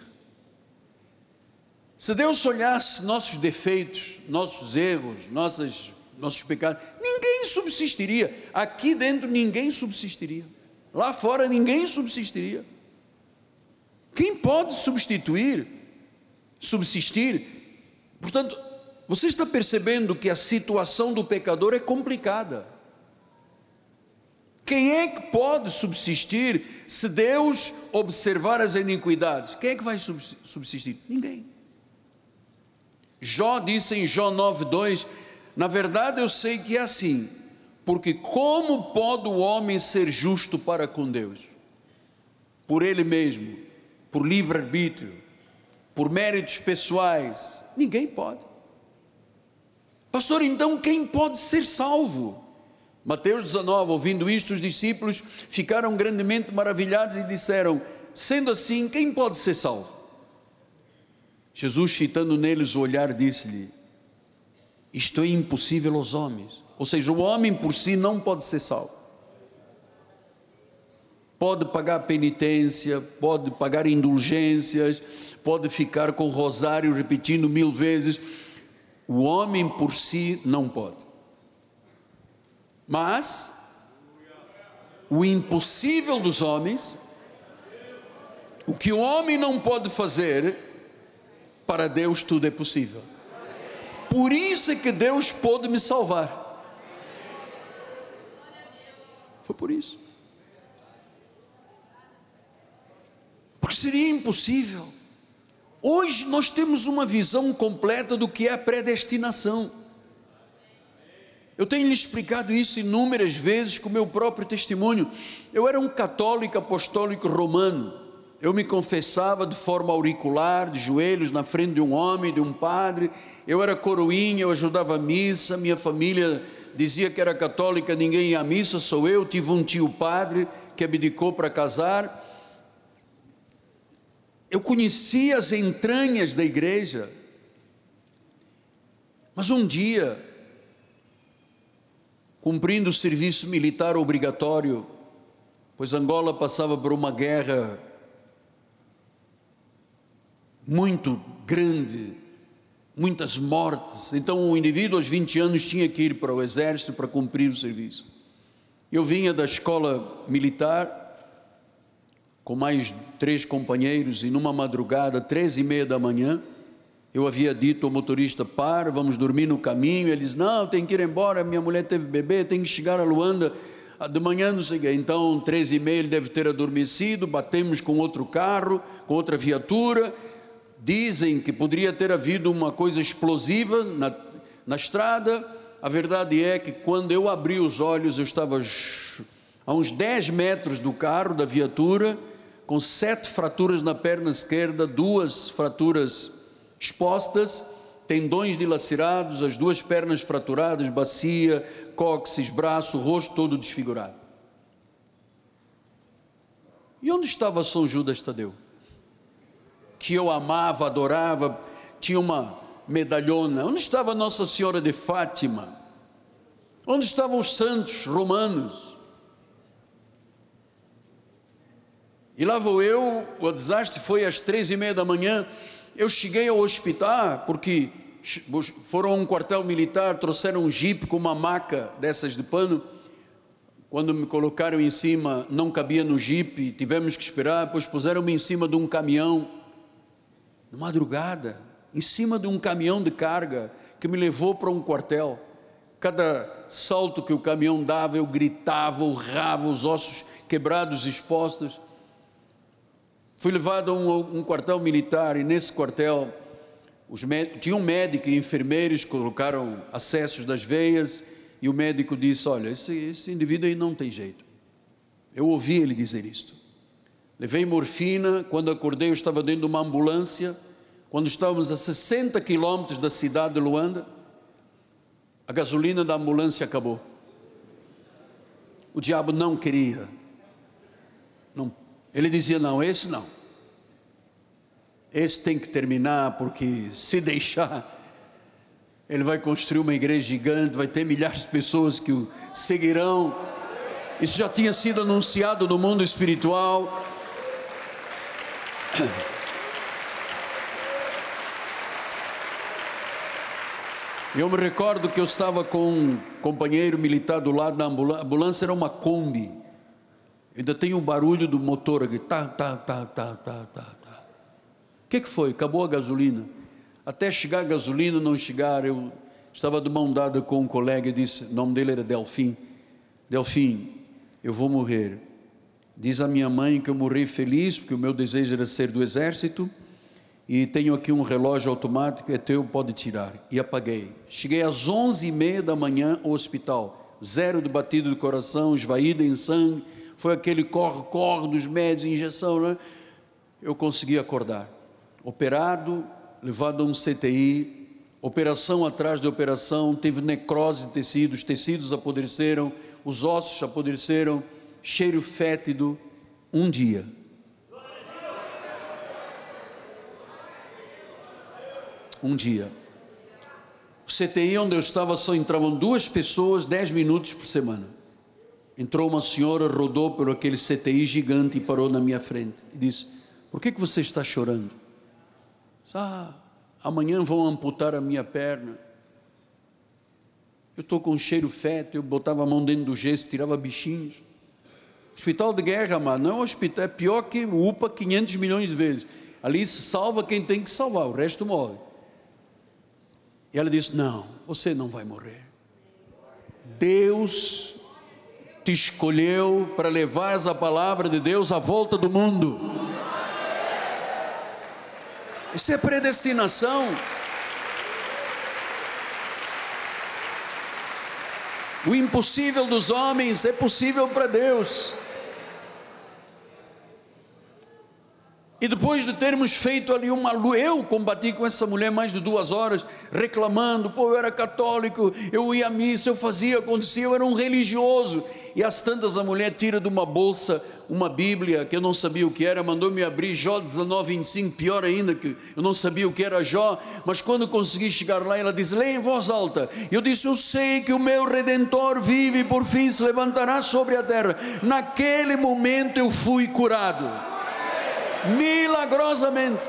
[1.98, 8.34] Se Deus olhasse nossos defeitos, nossos erros, nossas, nossos pecados, ninguém subsistiria.
[8.52, 10.44] Aqui dentro ninguém subsistiria.
[10.92, 12.64] Lá fora ninguém subsistiria.
[14.14, 15.66] Quem pode substituir,
[16.60, 17.46] subsistir?
[18.20, 18.56] Portanto,
[19.08, 22.66] você está percebendo que a situação do pecador é complicada.
[24.64, 29.54] Quem é que pode subsistir se Deus observar as iniquidades?
[29.54, 30.98] Quem é que vai subsistir?
[31.08, 31.46] Ninguém.
[33.20, 35.06] Jó disse em Jó 9:2,
[35.56, 37.28] na verdade eu sei que é assim,
[37.84, 41.42] porque como pode o homem ser justo para com Deus?
[42.66, 43.56] Por ele mesmo,
[44.10, 45.12] por livre arbítrio,
[45.94, 48.40] por méritos pessoais, ninguém pode.
[50.10, 52.42] Pastor, então quem pode ser salvo?
[53.04, 57.82] Mateus 19, ouvindo isto, os discípulos ficaram grandemente maravilhados e disseram:
[58.14, 59.90] Sendo assim, quem pode ser salvo?
[61.52, 63.68] Jesus, fitando neles o olhar, disse-lhe:
[64.92, 66.61] Isto é impossível aos homens.
[66.78, 69.02] Ou seja, o homem por si não pode ser salvo.
[71.38, 78.18] Pode pagar penitência, pode pagar indulgências, pode ficar com o rosário repetindo mil vezes.
[79.08, 81.04] O homem por si não pode.
[82.86, 83.52] Mas,
[85.10, 86.98] o impossível dos homens,
[88.66, 90.56] o que o homem não pode fazer,
[91.66, 93.02] para Deus tudo é possível.
[94.08, 96.41] Por isso é que Deus pôde me salvar.
[99.42, 99.98] Foi por isso.
[103.60, 104.86] Porque seria impossível.
[105.80, 109.70] Hoje nós temos uma visão completa do que é a predestinação.
[111.58, 115.10] Eu tenho lhe explicado isso inúmeras vezes com meu próprio testemunho.
[115.52, 118.02] Eu era um católico apostólico romano
[118.42, 122.52] eu me confessava de forma auricular, de joelhos, na frente de um homem, de um
[122.52, 123.08] padre.
[123.46, 125.56] Eu era coroinha, eu ajudava a missa.
[125.56, 126.42] Minha família
[126.74, 129.24] dizia que era católica, ninguém ia à missa, sou eu.
[129.24, 130.46] Tive um tio padre
[130.76, 132.20] que abdicou para casar.
[134.50, 137.10] Eu conhecia as entranhas da igreja.
[139.34, 140.18] Mas um dia,
[142.40, 144.86] cumprindo o serviço militar obrigatório,
[145.76, 147.78] pois Angola passava por uma guerra
[150.66, 152.12] muito grande,
[152.96, 154.12] muitas mortes.
[154.12, 157.54] Então o indivíduo aos 20 anos tinha que ir para o exército para cumprir o
[157.54, 158.06] serviço.
[158.90, 161.00] Eu vinha da escola militar
[162.44, 166.42] com mais três companheiros e numa madrugada, três e meia da manhã,
[167.14, 170.08] eu havia dito ao motorista, para, vamos dormir no caminho.
[170.08, 173.04] Ele disse, não, tem que ir embora, minha mulher teve bebê, tem que chegar a
[173.04, 173.52] Luanda
[174.00, 174.92] ah, de manhã, não sei o quê.
[174.92, 180.12] Então, três e meia ele deve ter adormecido, batemos com outro carro, com outra viatura,
[180.84, 184.12] Dizem que poderia ter havido uma coisa explosiva na,
[184.66, 185.46] na estrada.
[185.80, 188.60] A verdade é que quando eu abri os olhos, eu estava
[189.64, 192.18] a uns 10 metros do carro, da viatura,
[192.66, 196.46] com sete fraturas na perna esquerda, duas fraturas
[196.80, 197.64] expostas,
[198.08, 201.64] tendões dilacerados, as duas pernas fraturadas, bacia,
[201.94, 204.14] cóccix, braço, rosto todo desfigurado.
[207.00, 208.52] E onde estava São Judas Tadeu?
[210.02, 211.58] Que eu amava, adorava,
[212.00, 213.64] tinha uma medalhona?
[213.64, 215.68] Onde estava Nossa Senhora de Fátima?
[216.84, 218.98] Onde estavam os santos romanos?
[222.36, 225.46] E lá vou eu, o desastre foi às três e meia da manhã.
[225.94, 227.88] Eu cheguei ao hospital porque
[228.90, 232.82] foram a um quartel militar, trouxeram um jipe com uma maca dessas de pano.
[233.88, 238.38] Quando me colocaram em cima, não cabia no jipe, tivemos que esperar, depois puseram-me em
[238.38, 239.61] cima de um caminhão,
[240.76, 241.60] madrugada,
[241.94, 243.70] em cima de um caminhão de carga,
[244.00, 245.38] que me levou para um quartel.
[246.00, 251.80] Cada salto que o caminhão dava, eu gritava, urrava, os ossos quebrados, expostos.
[253.36, 256.28] Fui levado a um, um quartel militar e nesse quartel
[257.08, 257.24] os
[257.60, 261.24] tinha um médico e enfermeiros colocaram acessos das veias
[261.60, 264.44] e o médico disse: Olha, esse, esse indivíduo aí não tem jeito.
[265.34, 266.61] Eu ouvi ele dizer isto.
[267.42, 270.56] Levei morfina, quando acordei eu estava dentro de uma ambulância,
[271.10, 274.06] quando estávamos a 60 quilômetros da cidade de Luanda,
[275.48, 277.00] a gasolina da ambulância acabou.
[278.94, 280.08] O diabo não queria.
[281.52, 281.74] Não,
[282.14, 283.24] ele dizia: Não, esse não
[285.12, 287.86] esse tem que terminar, porque se deixar,
[289.08, 293.34] ele vai construir uma igreja gigante, vai ter milhares de pessoas que o seguirão.
[294.20, 297.04] Isso já tinha sido anunciado no mundo espiritual.
[304.34, 308.24] Eu me recordo que eu estava com um companheiro militar do lado da ambulância, a
[308.24, 309.50] ambulância era uma Kombi.
[310.56, 314.02] Ainda tem o barulho do motor aqui, tá, tá, tá, tá, tá, tá
[315.12, 315.50] que, que foi?
[315.50, 316.42] Acabou a gasolina.
[317.04, 319.12] Até chegar a gasolina, não chegar, eu
[319.52, 322.56] estava de mão dada com um colega e disse, o nome dele era Delfim.
[323.28, 323.92] Delfim,
[324.42, 325.18] eu vou morrer.
[325.96, 329.02] Diz a minha mãe que eu morri feliz, porque o meu desejo era ser do
[329.02, 329.68] exército,
[330.48, 333.32] e tenho aqui um relógio automático, é teu, pode tirar.
[333.50, 334.10] E apaguei.
[334.28, 339.22] Cheguei às onze e meia da manhã ao hospital, zero de batido do coração, esvaído
[339.22, 339.82] em sangue,
[340.16, 342.76] foi aquele corre-corre dos médicos, injeção, né?
[343.62, 344.68] eu consegui acordar
[345.24, 346.04] operado,
[346.42, 347.88] levado a um CTI,
[348.20, 352.72] operação atrás de operação, teve necrose de tecidos, tecidos apodreceram,
[353.04, 354.42] os ossos apodreceram,
[354.82, 355.98] cheiro fétido,
[356.52, 357.04] um dia.
[362.22, 362.70] Um dia.
[364.06, 367.86] O CTI onde eu estava só entravam duas pessoas, dez minutos por semana.
[368.76, 373.06] Entrou uma senhora, rodou por aquele CTI gigante e parou na minha frente e disse:
[373.50, 374.70] Por que, que você está chorando?
[375.94, 376.32] Ah,
[376.82, 378.78] amanhã vão amputar a minha perna.
[380.76, 384.14] Eu estou com cheiro feto, eu botava a mão dentro do gesso, tirava bichinhos.
[385.16, 388.74] Hospital de guerra, mano, não é um hospital, é pior que UPA 500 milhões de
[388.74, 389.06] vezes.
[389.42, 391.74] Ali se salva quem tem que salvar, o resto morre.
[393.52, 395.44] E ela disse: Não, você não vai morrer.
[396.78, 397.76] Deus
[398.64, 402.58] te escolheu para levar a palavra de Deus à volta do mundo.
[405.54, 406.88] Isso é predestinação.
[411.84, 414.94] O impossível dos homens é possível para Deus.
[418.62, 422.52] E depois de termos feito ali uma eu combati com essa mulher mais de duas
[422.52, 427.24] horas, reclamando, pô, eu era católico, eu ia à missa, eu fazia, acontecia, eu era
[427.24, 428.22] um religioso.
[428.54, 432.26] E às tantas a mulher tira de uma bolsa uma Bíblia que eu não sabia
[432.26, 436.12] o que era, mandou-me abrir Jó 19, 25, pior ainda, que eu não sabia o
[436.12, 439.68] que era Jó, mas quando consegui chegar lá, ela diz: leia em voz alta.
[439.90, 443.96] Eu disse: Eu sei que o meu redentor vive e por fim se levantará sobre
[443.96, 444.38] a terra.
[444.62, 447.31] Naquele momento eu fui curado,
[448.24, 449.68] milagrosamente.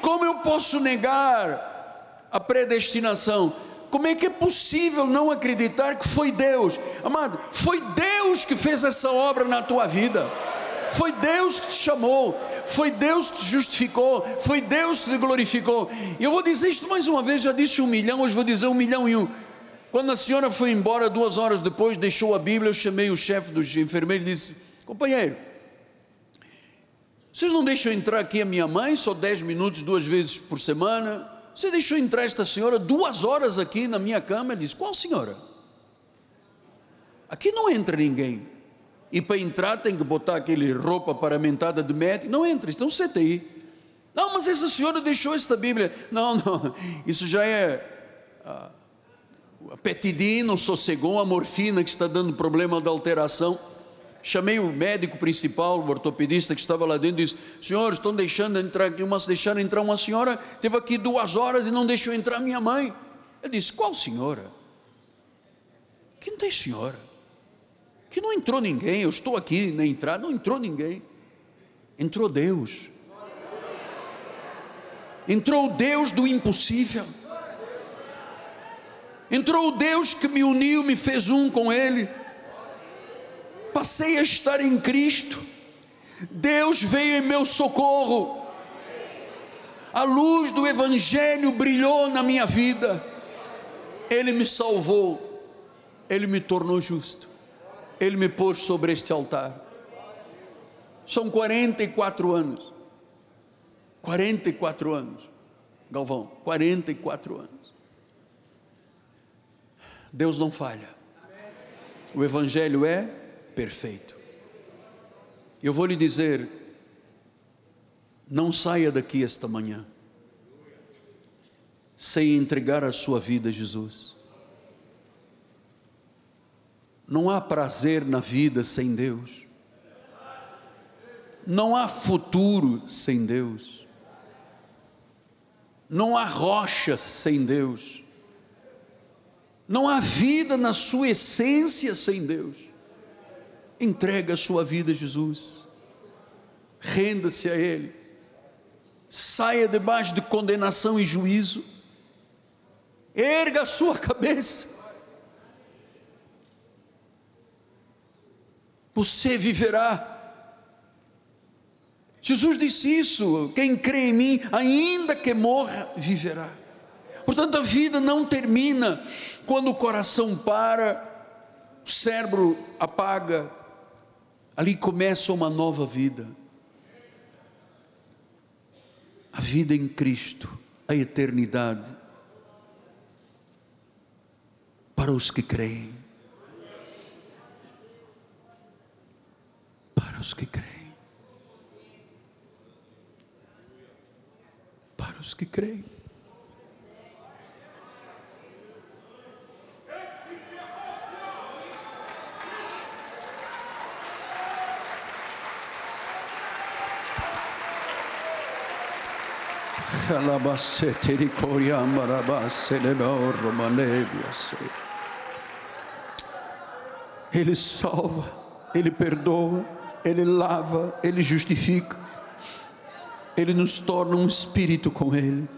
[0.00, 3.52] Como eu posso negar a predestinação?
[3.90, 6.80] Como é que é possível não acreditar que foi Deus?
[7.04, 10.28] Amado, foi Deus que fez essa obra na tua vida.
[10.90, 12.38] Foi Deus que te chamou.
[12.66, 14.26] Foi Deus que te justificou.
[14.40, 15.90] Foi Deus que te glorificou.
[16.18, 17.42] E eu vou dizer isto mais uma vez.
[17.42, 19.28] Já disse um milhão, hoje vou dizer um milhão e um.
[19.90, 22.70] Quando a senhora foi embora, duas horas depois, deixou a Bíblia.
[22.70, 25.36] Eu chamei o chefe dos enfermeiros e disse: Companheiro,
[27.32, 31.26] vocês não deixam entrar aqui a minha mãe só dez minutos, duas vezes por semana?
[31.54, 34.52] Você deixou entrar esta senhora duas horas aqui na minha cama?
[34.52, 35.34] Ele disse: Qual senhora?
[37.28, 38.46] Aqui não entra ninguém.
[39.10, 42.30] E para entrar tem que botar aquele roupa paramentada de médico.
[42.30, 43.42] Não entra, estão é CTI.
[44.14, 45.90] Não, mas essa senhora deixou esta Bíblia.
[46.10, 46.74] Não, não,
[47.06, 47.82] isso já é
[48.44, 48.70] a,
[49.70, 53.58] a petidina, o sossegon, a morfina que está dando problema da alteração.
[54.22, 58.56] Chamei o médico principal, o ortopedista que estava lá dentro, e disse: Senhor, estão deixando
[58.58, 62.38] entrar aqui, uma, deixaram entrar uma senhora, teve aqui duas horas e não deixou entrar
[62.38, 62.94] minha mãe.
[63.42, 64.44] Eu disse: Qual senhora?
[66.20, 66.98] Que não tem senhora.
[68.08, 69.02] Que não entrou ninguém.
[69.02, 71.02] Eu estou aqui na entrada, não entrou ninguém.
[71.98, 72.88] Entrou Deus.
[75.26, 77.04] Entrou o Deus do impossível.
[79.28, 82.21] Entrou o Deus que me uniu, me fez um com Ele
[83.72, 85.38] passei a estar em Cristo,
[86.30, 88.46] Deus veio em meu socorro,
[89.92, 93.04] a luz do Evangelho brilhou na minha vida,
[94.08, 95.50] Ele me salvou,
[96.08, 97.28] Ele me tornou justo,
[98.00, 99.60] Ele me pôs sobre este altar.
[101.06, 102.72] São 44 anos,
[104.00, 105.30] 44 anos,
[105.90, 107.50] Galvão, 44 anos.
[110.10, 110.88] Deus não falha,
[112.14, 113.21] o Evangelho é
[113.54, 114.16] perfeito.
[115.62, 116.48] Eu vou lhe dizer,
[118.28, 119.86] não saia daqui esta manhã
[121.96, 124.16] sem entregar a sua vida a Jesus.
[127.06, 129.46] Não há prazer na vida sem Deus.
[131.46, 133.86] Não há futuro sem Deus.
[135.88, 138.02] Não há rocha sem Deus.
[139.68, 142.71] Não há vida na sua essência sem Deus.
[143.82, 145.66] Entrega a sua vida a Jesus.
[146.78, 147.92] Renda-se a Ele.
[149.08, 151.64] Saia debaixo de condenação e juízo.
[153.12, 154.80] Erga a sua cabeça.
[158.94, 160.08] Você viverá.
[162.20, 166.48] Jesus disse isso: quem crê em mim, ainda que morra, viverá.
[167.26, 169.02] Portanto, a vida não termina
[169.44, 171.02] quando o coração para,
[171.84, 173.50] o cérebro apaga,
[174.56, 176.28] ali começa uma nova vida.
[179.32, 181.94] A vida em Cristo, a eternidade.
[184.94, 185.92] Para os que creem.
[189.94, 190.92] Para os que creem.
[194.96, 195.91] Para os que creem.
[217.32, 218.28] Ele salva,
[218.74, 219.64] Ele perdoa,
[220.04, 221.96] Ele lava, Ele justifica,
[223.36, 225.48] Ele nos torna um espírito com Ele.